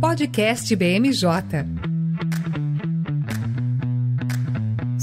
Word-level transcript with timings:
Podcast 0.00 0.76
BMJ. 0.76 1.93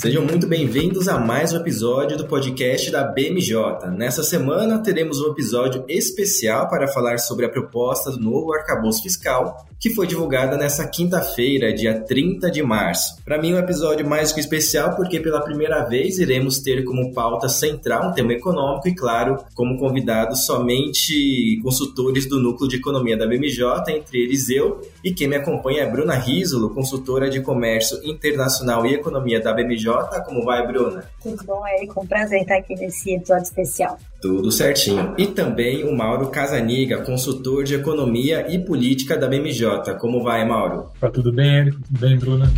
Sejam 0.01 0.25
muito 0.25 0.47
bem-vindos 0.47 1.07
a 1.07 1.19
mais 1.19 1.53
um 1.53 1.57
episódio 1.57 2.17
do 2.17 2.25
podcast 2.25 2.89
da 2.89 3.03
BMJ. 3.03 3.55
Nessa 3.95 4.23
semana 4.23 4.81
teremos 4.81 5.21
um 5.21 5.29
episódio 5.29 5.85
especial 5.87 6.67
para 6.67 6.87
falar 6.87 7.19
sobre 7.19 7.45
a 7.45 7.49
proposta 7.49 8.09
do 8.09 8.19
novo 8.19 8.51
arcabouço 8.51 9.03
fiscal, 9.03 9.63
que 9.79 9.91
foi 9.91 10.07
divulgada 10.07 10.57
nessa 10.57 10.87
quinta-feira, 10.87 11.71
dia 11.71 11.99
30 12.01 12.49
de 12.49 12.63
março. 12.63 13.15
Para 13.23 13.39
mim, 13.39 13.53
um 13.53 13.59
episódio 13.59 14.07
mais 14.07 14.31
que 14.31 14.39
especial 14.39 14.95
porque 14.95 15.19
pela 15.19 15.41
primeira 15.41 15.83
vez 15.83 16.17
iremos 16.17 16.57
ter 16.57 16.83
como 16.83 17.13
pauta 17.13 17.47
central 17.47 18.09
um 18.09 18.11
tema 18.11 18.33
econômico 18.33 18.87
e, 18.87 18.95
claro, 18.95 19.37
como 19.53 19.77
convidados 19.77 20.47
somente 20.47 21.59
consultores 21.61 22.27
do 22.27 22.39
núcleo 22.39 22.67
de 22.67 22.77
economia 22.77 23.15
da 23.15 23.27
BMJ, 23.27 23.63
entre 23.89 24.23
eles 24.23 24.49
eu 24.49 24.81
e 25.03 25.13
quem 25.13 25.27
me 25.27 25.35
acompanha 25.35 25.83
é 25.83 25.91
Bruna 25.91 26.15
Risolo, 26.15 26.71
consultora 26.71 27.29
de 27.29 27.41
comércio 27.41 27.99
internacional 28.03 28.83
e 28.83 28.95
economia 28.95 29.39
da 29.39 29.53
BMJ 29.53 29.90
como 30.25 30.43
vai, 30.43 30.65
Bruna? 30.65 31.03
Tudo 31.21 31.43
bom, 31.45 31.65
Érico? 31.67 32.01
Um 32.01 32.07
prazer 32.07 32.41
estar 32.41 32.57
aqui 32.57 32.75
nesse 32.75 33.15
episódio 33.15 33.43
especial. 33.43 33.97
Tudo 34.21 34.51
certinho. 34.51 35.15
E 35.17 35.27
também 35.27 35.83
o 35.83 35.95
Mauro 35.95 36.29
Casaniga, 36.29 37.01
consultor 37.01 37.63
de 37.63 37.75
economia 37.75 38.45
e 38.49 38.59
política 38.59 39.17
da 39.17 39.27
BMJ. 39.27 39.95
Como 39.99 40.23
vai, 40.23 40.47
Mauro? 40.47 40.91
Tá 40.99 41.09
tudo 41.09 41.31
bem, 41.31 41.59
Érico? 41.59 41.81
Tudo 41.81 41.99
bem, 41.99 42.17
Bruna? 42.17 42.51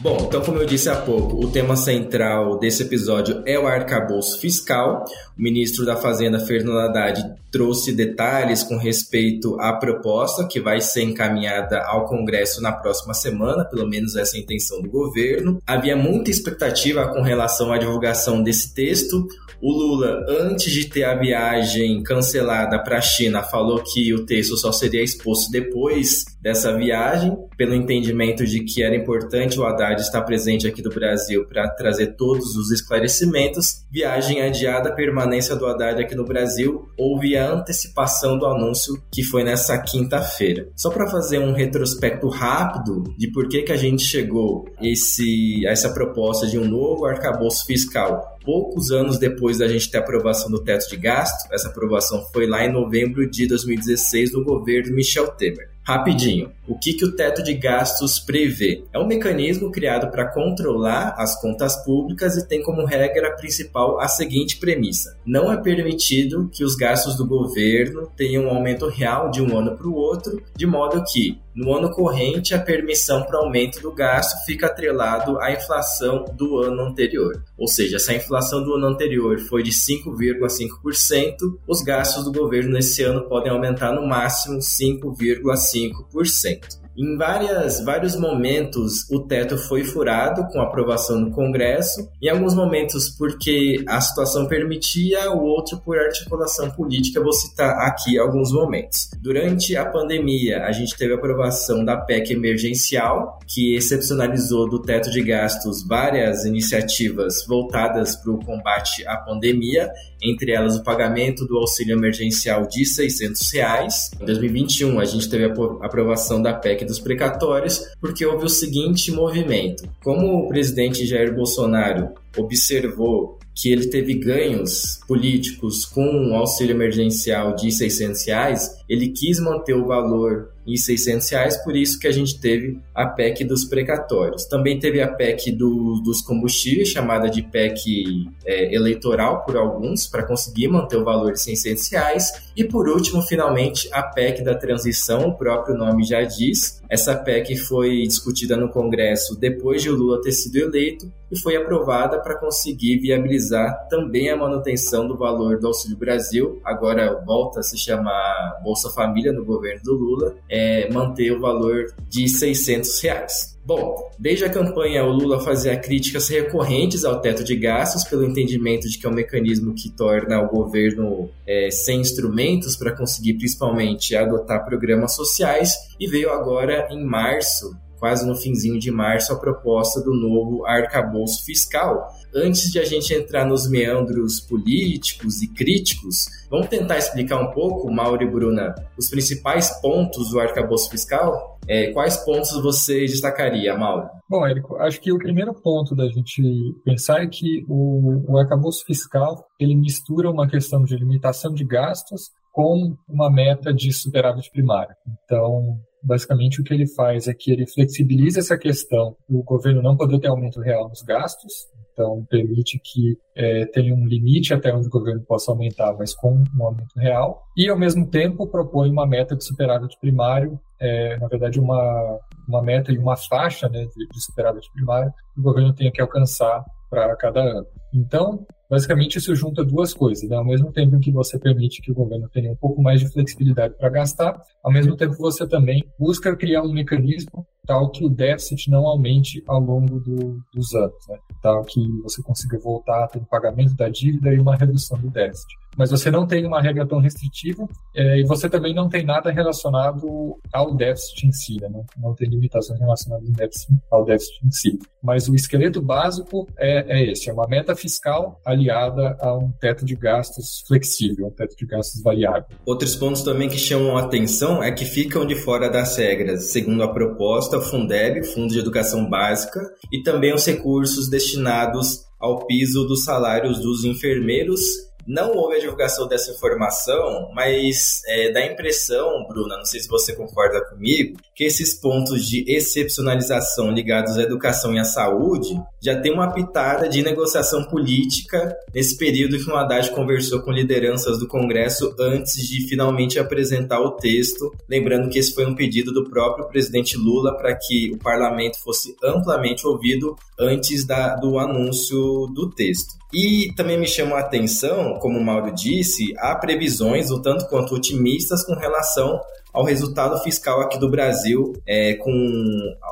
Bom, 0.00 0.26
então 0.28 0.40
como 0.42 0.58
eu 0.58 0.66
disse 0.66 0.88
há 0.88 0.94
pouco, 0.94 1.44
o 1.44 1.50
tema 1.50 1.74
central 1.74 2.56
desse 2.60 2.84
episódio 2.84 3.42
é 3.44 3.58
o 3.58 3.66
arcabouço 3.66 4.40
fiscal. 4.40 5.04
O 5.36 5.42
ministro 5.42 5.84
da 5.84 5.96
Fazenda, 5.96 6.38
Fernando 6.38 6.78
Haddad, 6.78 7.20
trouxe 7.50 7.92
detalhes 7.92 8.62
com 8.62 8.76
respeito 8.76 9.58
à 9.60 9.72
proposta 9.72 10.46
que 10.46 10.60
vai 10.60 10.80
ser 10.80 11.02
encaminhada 11.02 11.82
ao 11.84 12.06
Congresso 12.06 12.62
na 12.62 12.70
próxima 12.70 13.12
semana, 13.12 13.64
pelo 13.64 13.88
menos 13.88 14.14
essa 14.14 14.36
é 14.36 14.38
a 14.38 14.42
intenção 14.42 14.80
do 14.80 14.88
governo. 14.88 15.60
Havia 15.66 15.96
muita 15.96 16.30
expectativa 16.30 17.08
com 17.08 17.20
relação 17.20 17.72
à 17.72 17.78
divulgação 17.78 18.40
desse 18.40 18.72
texto. 18.72 19.26
O 19.60 19.72
Lula, 19.72 20.24
antes 20.28 20.72
de 20.72 20.84
ter 20.84 21.02
a 21.02 21.16
viagem 21.16 22.00
cancelada 22.04 22.78
para 22.78 22.98
a 22.98 23.00
China, 23.00 23.42
falou 23.42 23.82
que 23.82 24.14
o 24.14 24.24
texto 24.24 24.56
só 24.56 24.70
seria 24.70 25.02
exposto 25.02 25.50
depois 25.50 26.24
dessa 26.40 26.76
viagem, 26.76 27.36
pelo 27.56 27.74
entendimento 27.74 28.46
de 28.46 28.60
que 28.60 28.84
era 28.84 28.94
importante 28.94 29.58
o 29.58 29.64
Haddad 29.64 29.87
estar 29.96 30.22
presente 30.22 30.66
aqui 30.66 30.82
do 30.82 30.90
Brasil 30.90 31.46
para 31.46 31.68
trazer 31.68 32.16
todos 32.16 32.56
os 32.56 32.70
esclarecimentos. 32.70 33.84
Viagem 33.90 34.42
adiada, 34.42 34.94
permanência 34.94 35.56
do 35.56 35.66
Haddad 35.66 36.02
aqui 36.02 36.14
no 36.14 36.24
Brasil, 36.24 36.88
houve 36.96 37.36
a 37.36 37.50
antecipação 37.50 38.38
do 38.38 38.46
anúncio 38.46 39.00
que 39.12 39.22
foi 39.22 39.42
nessa 39.42 39.78
quinta-feira. 39.78 40.68
Só 40.76 40.90
para 40.90 41.10
fazer 41.10 41.38
um 41.38 41.52
retrospecto 41.52 42.28
rápido 42.28 43.04
de 43.16 43.30
por 43.30 43.48
que, 43.48 43.62
que 43.62 43.72
a 43.72 43.76
gente 43.76 44.02
chegou 44.02 44.66
esse, 44.80 45.66
a 45.66 45.70
essa 45.70 45.90
proposta 45.90 46.46
de 46.46 46.58
um 46.58 46.64
novo 46.64 47.06
arcabouço 47.06 47.66
fiscal 47.66 48.38
poucos 48.48 48.90
anos 48.90 49.18
depois 49.18 49.58
da 49.58 49.68
gente 49.68 49.90
ter 49.90 49.98
aprovação 49.98 50.50
do 50.50 50.64
teto 50.64 50.88
de 50.88 50.96
gasto. 50.96 51.52
Essa 51.52 51.68
aprovação 51.68 52.24
foi 52.32 52.46
lá 52.46 52.64
em 52.64 52.72
novembro 52.72 53.28
de 53.28 53.46
2016 53.46 54.32
do 54.32 54.42
governo 54.42 54.96
Michel 54.96 55.28
Temer. 55.32 55.68
Rapidinho, 55.88 56.52
o 56.68 56.78
que, 56.78 56.92
que 56.92 57.04
o 57.06 57.16
teto 57.16 57.42
de 57.42 57.54
gastos 57.54 58.20
prevê? 58.20 58.84
É 58.92 58.98
um 58.98 59.06
mecanismo 59.06 59.72
criado 59.72 60.10
para 60.10 60.30
controlar 60.30 61.14
as 61.16 61.40
contas 61.40 61.82
públicas 61.82 62.36
e 62.36 62.46
tem 62.46 62.62
como 62.62 62.84
regra 62.84 63.34
principal 63.34 63.98
a 63.98 64.06
seguinte 64.06 64.58
premissa: 64.58 65.16
não 65.24 65.50
é 65.50 65.56
permitido 65.56 66.50
que 66.52 66.62
os 66.62 66.76
gastos 66.76 67.16
do 67.16 67.26
governo 67.26 68.12
tenham 68.14 68.44
um 68.44 68.50
aumento 68.50 68.86
real 68.86 69.30
de 69.30 69.40
um 69.40 69.56
ano 69.56 69.78
para 69.78 69.88
o 69.88 69.94
outro, 69.94 70.42
de 70.54 70.66
modo 70.66 71.02
que 71.10 71.40
no 71.58 71.74
ano 71.74 71.90
corrente 71.90 72.54
a 72.54 72.60
permissão 72.60 73.24
para 73.24 73.40
aumento 73.40 73.80
do 73.80 73.92
gasto 73.92 74.44
fica 74.46 74.66
atrelado 74.66 75.40
à 75.40 75.52
inflação 75.52 76.24
do 76.32 76.58
ano 76.58 76.82
anterior. 76.82 77.42
Ou 77.56 77.66
seja, 77.66 77.98
se 77.98 78.12
a 78.12 78.14
inflação 78.14 78.62
do 78.62 78.74
ano 78.74 78.86
anterior 78.86 79.40
foi 79.40 79.64
de 79.64 79.72
5,5%, 79.72 81.58
os 81.66 81.82
gastos 81.82 82.22
do 82.24 82.32
governo 82.32 82.74
nesse 82.74 83.02
ano 83.02 83.28
podem 83.28 83.50
aumentar 83.50 83.92
no 83.92 84.06
máximo 84.06 84.58
5,5%. 84.58 86.78
5%. 86.98 87.08
Em 87.08 87.16
várias, 87.16 87.80
vários 87.84 88.16
momentos, 88.16 89.08
o 89.10 89.20
teto 89.20 89.56
foi 89.56 89.84
furado 89.84 90.46
com 90.48 90.60
aprovação 90.60 91.20
no 91.20 91.30
Congresso, 91.30 92.08
em 92.20 92.28
alguns 92.28 92.54
momentos 92.54 93.08
porque 93.10 93.84
a 93.86 94.00
situação 94.00 94.46
permitia, 94.46 95.30
o 95.30 95.44
outro 95.44 95.78
por 95.78 95.96
articulação 95.96 96.70
política. 96.70 97.22
Vou 97.22 97.32
citar 97.32 97.86
aqui 97.86 98.18
alguns 98.18 98.52
momentos. 98.52 99.10
Durante 99.20 99.76
a 99.76 99.86
pandemia, 99.86 100.64
a 100.64 100.72
gente 100.72 100.96
teve 100.96 101.12
a 101.12 101.16
aprovação 101.16 101.84
da 101.84 101.96
PEC 101.96 102.32
emergencial, 102.32 103.38
que 103.46 103.76
excepcionalizou 103.76 104.68
do 104.68 104.82
teto 104.82 105.10
de 105.10 105.22
gastos 105.22 105.86
várias 105.86 106.44
iniciativas 106.44 107.46
voltadas 107.46 108.16
para 108.16 108.32
o 108.32 108.44
combate 108.44 109.06
à 109.06 109.16
pandemia, 109.16 109.88
entre 110.22 110.52
elas 110.52 110.76
o 110.76 110.82
pagamento 110.82 111.46
do 111.46 111.56
auxílio 111.56 111.96
emergencial 111.96 112.66
de 112.66 112.84
600 112.84 113.52
reais. 113.52 114.10
Em 114.20 114.24
2021, 114.24 114.98
a 114.98 115.04
gente 115.04 115.28
teve 115.28 115.44
a 115.44 115.86
aprovação 115.86 116.42
da 116.42 116.52
PEC 116.52 116.87
dos 116.88 116.98
precatórios, 116.98 117.84
porque 118.00 118.26
houve 118.26 118.46
o 118.46 118.48
seguinte 118.48 119.12
movimento. 119.12 119.88
Como 120.02 120.46
o 120.46 120.48
presidente 120.48 121.06
Jair 121.06 121.34
Bolsonaro 121.34 122.14
observou 122.36 123.38
que 123.60 123.72
ele 123.72 123.88
teve 123.88 124.14
ganhos 124.14 125.00
políticos 125.08 125.84
com 125.84 126.30
o 126.30 126.34
auxílio 126.34 126.76
emergencial 126.76 127.56
de 127.56 127.72
600 127.72 128.24
reais, 128.26 128.78
ele 128.88 129.08
quis 129.08 129.40
manter 129.40 129.74
o 129.74 129.84
valor 129.84 130.50
em 130.64 130.76
600 130.76 131.28
reais, 131.30 131.56
por 131.64 131.74
isso 131.74 131.98
que 131.98 132.06
a 132.06 132.12
gente 132.12 132.38
teve 132.38 132.78
a 132.94 133.06
PEC 133.06 133.42
dos 133.42 133.64
precatórios. 133.64 134.44
Também 134.44 134.78
teve 134.78 135.00
a 135.00 135.08
PEC 135.08 135.50
do, 135.50 136.00
dos 136.04 136.20
combustíveis, 136.20 136.88
chamada 136.88 137.28
de 137.28 137.42
PEC 137.42 138.28
é, 138.44 138.74
eleitoral 138.74 139.44
por 139.44 139.56
alguns, 139.56 140.06
para 140.06 140.24
conseguir 140.24 140.68
manter 140.68 140.96
o 140.96 141.04
valor 141.04 141.32
de 141.32 141.42
600 141.42 141.90
reais. 141.90 142.32
E 142.54 142.64
por 142.64 142.86
último, 142.88 143.22
finalmente, 143.22 143.88
a 143.92 144.02
PEC 144.02 144.42
da 144.44 144.54
transição, 144.54 145.28
o 145.28 145.34
próprio 145.36 145.74
nome 145.74 146.04
já 146.04 146.22
diz. 146.22 146.82
Essa 146.88 147.16
PEC 147.16 147.56
foi 147.56 148.02
discutida 148.02 148.56
no 148.56 148.68
Congresso 148.68 149.38
depois 149.38 149.82
de 149.82 149.90
o 149.90 149.96
Lula 149.96 150.20
ter 150.20 150.32
sido 150.32 150.56
eleito 150.56 151.10
e 151.30 151.38
foi 151.38 151.56
aprovada 151.56 152.17
para 152.22 152.38
conseguir 152.38 152.98
viabilizar 152.98 153.88
também 153.88 154.30
a 154.30 154.36
manutenção 154.36 155.06
do 155.06 155.16
valor 155.16 155.58
do 155.58 155.66
Auxílio 155.66 155.96
Brasil, 155.96 156.60
agora 156.64 157.22
volta 157.24 157.60
a 157.60 157.62
se 157.62 157.76
chamar 157.78 158.60
Bolsa 158.62 158.90
Família 158.90 159.32
no 159.32 159.44
governo 159.44 159.82
do 159.82 159.94
Lula, 159.94 160.36
é, 160.48 160.90
manter 160.92 161.32
o 161.32 161.40
valor 161.40 161.86
de 162.08 162.28
600 162.28 163.00
reais. 163.00 163.58
Bom, 163.68 164.10
desde 164.18 164.46
a 164.46 164.48
campanha 164.48 165.04
o 165.04 165.12
Lula 165.12 165.40
fazia 165.40 165.76
críticas 165.76 166.26
recorrentes 166.28 167.04
ao 167.04 167.20
teto 167.20 167.44
de 167.44 167.54
gastos 167.54 168.02
pelo 168.02 168.24
entendimento 168.24 168.88
de 168.88 168.96
que 168.96 169.06
é 169.06 169.10
um 169.10 169.12
mecanismo 169.12 169.74
que 169.74 169.90
torna 169.90 170.40
o 170.40 170.48
governo 170.48 171.28
é, 171.46 171.70
sem 171.70 172.00
instrumentos 172.00 172.76
para 172.76 172.96
conseguir 172.96 173.34
principalmente 173.34 174.16
adotar 174.16 174.64
programas 174.64 175.14
sociais 175.14 175.74
e 176.00 176.06
veio 176.06 176.30
agora 176.30 176.88
em 176.90 177.04
março 177.04 177.76
quase 177.98 178.26
no 178.26 178.34
finzinho 178.34 178.78
de 178.78 178.90
março, 178.90 179.32
a 179.32 179.38
proposta 179.38 180.00
do 180.00 180.14
novo 180.14 180.64
arcabouço 180.66 181.44
fiscal. 181.44 182.08
Antes 182.34 182.70
de 182.70 182.78
a 182.78 182.84
gente 182.84 183.12
entrar 183.12 183.44
nos 183.44 183.68
meandros 183.68 184.40
políticos 184.40 185.42
e 185.42 185.48
críticos, 185.48 186.26
vamos 186.50 186.68
tentar 186.68 186.98
explicar 186.98 187.40
um 187.40 187.50
pouco, 187.52 187.90
Mauro 187.90 188.22
e 188.22 188.30
Bruna, 188.30 188.74
os 188.98 189.08
principais 189.08 189.70
pontos 189.80 190.30
do 190.30 190.38
arcabouço 190.38 190.90
fiscal? 190.90 191.58
É, 191.66 191.90
quais 191.92 192.16
pontos 192.24 192.52
você 192.62 193.00
destacaria, 193.00 193.76
Mauro? 193.76 194.08
Bom, 194.28 194.46
Érico, 194.46 194.76
acho 194.76 195.00
que 195.00 195.12
o 195.12 195.18
primeiro 195.18 195.52
ponto 195.54 195.94
da 195.94 196.06
gente 196.06 196.42
pensar 196.84 197.22
é 197.22 197.26
que 197.26 197.64
o, 197.68 198.32
o 198.32 198.38
arcabouço 198.38 198.84
fiscal 198.84 199.44
ele 199.58 199.74
mistura 199.74 200.30
uma 200.30 200.48
questão 200.48 200.82
de 200.84 200.96
limitação 200.96 201.52
de 201.52 201.64
gastos 201.64 202.30
com 202.52 202.96
uma 203.08 203.30
meta 203.30 203.72
de 203.72 203.92
superávit 203.92 204.50
primário. 204.50 204.94
Então, 205.24 205.78
Basicamente, 206.02 206.60
o 206.60 206.64
que 206.64 206.72
ele 206.72 206.86
faz 206.86 207.28
é 207.28 207.34
que 207.34 207.50
ele 207.50 207.66
flexibiliza 207.66 208.40
essa 208.40 208.56
questão 208.56 209.16
do 209.28 209.42
governo 209.42 209.82
não 209.82 209.96
poder 209.96 210.18
ter 210.20 210.28
aumento 210.28 210.60
real 210.60 210.88
nos 210.88 211.02
gastos, 211.02 211.68
então 211.92 212.24
permite 212.30 212.78
que 212.78 213.18
é, 213.34 213.66
tenha 213.66 213.92
um 213.92 214.06
limite 214.06 214.54
até 214.54 214.72
onde 214.72 214.86
o 214.86 214.90
governo 214.90 215.20
possa 215.22 215.50
aumentar, 215.50 215.92
mas 215.98 216.14
com 216.14 216.44
um 216.56 216.64
aumento 216.64 216.94
real, 216.96 217.42
e 217.56 217.68
ao 217.68 217.76
mesmo 217.76 218.08
tempo 218.08 218.46
propõe 218.46 218.88
uma 218.88 219.04
meta 219.04 219.34
de 219.34 219.44
superávit 219.44 219.98
primário, 220.00 220.60
é, 220.80 221.18
na 221.18 221.26
verdade 221.26 221.58
uma, 221.58 222.20
uma 222.46 222.62
meta 222.62 222.92
e 222.92 222.98
uma 222.98 223.16
faixa 223.16 223.68
né, 223.68 223.80
de, 223.80 224.06
de 224.06 224.24
superávit 224.24 224.70
primário 224.72 225.12
que 225.34 225.40
o 225.40 225.42
governo 225.42 225.74
tenha 225.74 225.90
que 225.90 226.00
alcançar 226.00 226.64
para 226.88 227.16
cada 227.16 227.40
ano. 227.40 227.66
Então, 227.92 228.46
Basicamente, 228.70 229.16
isso 229.16 229.34
junta 229.34 229.64
duas 229.64 229.94
coisas. 229.94 230.28
Né? 230.28 230.36
Ao 230.36 230.44
mesmo 230.44 230.70
tempo 230.70 230.96
em 230.96 231.00
que 231.00 231.10
você 231.10 231.38
permite 231.38 231.80
que 231.80 231.90
o 231.90 231.94
governo 231.94 232.28
tenha 232.28 232.52
um 232.52 232.56
pouco 232.56 232.82
mais 232.82 233.00
de 233.00 233.10
flexibilidade 233.10 233.74
para 233.78 233.88
gastar, 233.88 234.38
ao 234.62 234.70
mesmo 234.70 234.94
tempo 234.94 235.14
você 235.16 235.48
também 235.48 235.82
busca 235.98 236.36
criar 236.36 236.62
um 236.62 236.72
mecanismo 236.72 237.46
tal 237.66 237.90
que 237.90 238.04
o 238.04 238.08
déficit 238.08 238.70
não 238.70 238.86
aumente 238.86 239.42
ao 239.46 239.60
longo 239.60 240.00
do, 240.00 240.38
dos 240.54 240.74
anos, 240.74 241.06
né? 241.08 241.18
tal 241.42 241.64
que 241.64 241.80
você 242.02 242.22
consiga 242.22 242.58
voltar 242.58 243.04
a 243.04 243.08
ter 243.08 243.18
um 243.18 243.24
pagamento 243.24 243.74
da 243.74 243.88
dívida 243.88 244.32
e 244.32 244.38
uma 244.38 244.56
redução 244.56 244.98
do 244.98 245.10
déficit 245.10 245.54
mas 245.78 245.92
você 245.92 246.10
não 246.10 246.26
tem 246.26 246.44
uma 246.44 246.60
regra 246.60 246.84
tão 246.84 246.98
restritiva 246.98 247.64
é, 247.94 248.18
e 248.18 248.24
você 248.24 248.50
também 248.50 248.74
não 248.74 248.88
tem 248.88 249.04
nada 249.04 249.30
relacionado 249.30 250.36
ao 250.52 250.74
déficit 250.74 251.28
em 251.28 251.32
si, 251.32 251.56
né? 251.60 251.68
não, 251.68 251.84
não 251.96 252.14
tem 252.16 252.28
limitações 252.28 252.80
relacionadas 252.80 253.28
ao 253.28 253.32
déficit, 253.32 253.80
ao 253.88 254.04
déficit 254.04 254.44
em 254.44 254.50
si. 254.50 254.78
Mas 255.00 255.28
o 255.28 255.36
esqueleto 255.36 255.80
básico 255.80 256.48
é, 256.58 256.98
é 256.98 257.12
esse, 257.12 257.30
é 257.30 257.32
uma 257.32 257.46
meta 257.46 257.76
fiscal 257.78 258.40
aliada 258.44 259.16
a 259.20 259.36
um 259.36 259.50
teto 259.52 259.84
de 259.84 259.94
gastos 259.94 260.64
flexível, 260.66 261.26
um 261.26 261.30
teto 261.30 261.56
de 261.56 261.66
gastos 261.66 262.02
variável. 262.02 262.44
Outros 262.66 262.96
pontos 262.96 263.22
também 263.22 263.48
que 263.48 263.58
chamam 263.58 263.96
a 263.96 264.02
atenção 264.02 264.62
é 264.62 264.72
que 264.72 264.84
ficam 264.84 265.26
de 265.26 265.34
fora 265.34 265.68
das 265.68 265.96
regras, 265.96 266.50
segundo 266.50 266.82
a 266.82 266.92
proposta, 266.92 267.58
o 267.58 267.62
Fundeb, 267.62 268.24
Fundo 268.24 268.52
de 268.52 268.58
Educação 268.58 269.08
Básica, 269.08 269.60
e 269.92 270.02
também 270.02 270.34
os 270.34 270.44
recursos 270.44 271.08
destinados 271.08 272.06
ao 272.20 272.46
piso 272.46 272.84
dos 272.84 273.04
salários 273.04 273.60
dos 273.60 273.84
enfermeiros 273.84 274.87
não 275.08 275.34
houve 275.34 275.56
a 275.56 275.58
divulgação 275.58 276.06
dessa 276.06 276.30
informação, 276.32 277.30
mas 277.34 278.02
é, 278.06 278.30
dá 278.30 278.40
a 278.40 278.46
impressão, 278.46 279.26
Bruna, 279.26 279.56
não 279.56 279.64
sei 279.64 279.80
se 279.80 279.88
você 279.88 280.14
concorda 280.14 280.62
comigo, 280.66 281.16
que 281.34 281.44
esses 281.44 281.72
pontos 281.80 282.26
de 282.26 282.44
excepcionalização 282.46 283.70
ligados 283.70 284.18
à 284.18 284.22
educação 284.22 284.74
e 284.74 284.78
à 284.78 284.84
saúde 284.84 285.58
já 285.80 285.98
tem 285.98 286.12
uma 286.12 286.30
pitada 286.30 286.86
de 286.90 287.02
negociação 287.02 287.64
política 287.64 288.54
nesse 288.74 288.98
período 288.98 289.42
que 289.42 289.50
o 289.50 289.56
Haddad 289.56 289.90
conversou 289.92 290.42
com 290.42 290.52
lideranças 290.52 291.18
do 291.18 291.26
Congresso 291.26 291.94
antes 291.98 292.46
de 292.46 292.68
finalmente 292.68 293.18
apresentar 293.18 293.80
o 293.80 293.92
texto. 293.92 294.52
Lembrando 294.68 295.08
que 295.08 295.18
esse 295.18 295.32
foi 295.32 295.46
um 295.46 295.54
pedido 295.54 295.90
do 295.90 296.10
próprio 296.10 296.48
presidente 296.48 296.98
Lula 296.98 297.34
para 297.34 297.56
que 297.56 297.92
o 297.94 297.98
parlamento 297.98 298.58
fosse 298.62 298.94
amplamente 299.02 299.66
ouvido 299.66 300.14
antes 300.38 300.86
da, 300.86 301.14
do 301.14 301.38
anúncio 301.38 302.26
do 302.34 302.50
texto. 302.50 302.97
E 303.12 303.52
também 303.56 303.78
me 303.78 303.86
chama 303.86 304.16
a 304.16 304.20
atenção, 304.20 304.98
como 305.00 305.18
o 305.18 305.24
Mauro 305.24 305.52
disse, 305.54 306.12
há 306.18 306.34
previsões, 306.34 307.10
o 307.10 307.22
tanto 307.22 307.46
quanto 307.46 307.74
otimistas, 307.74 308.44
com 308.44 308.54
relação 308.54 309.18
ao 309.52 309.64
resultado 309.64 310.22
fiscal 310.22 310.60
aqui 310.60 310.78
do 310.78 310.90
Brasil, 310.90 311.54
é, 311.66 311.94
com 311.94 312.12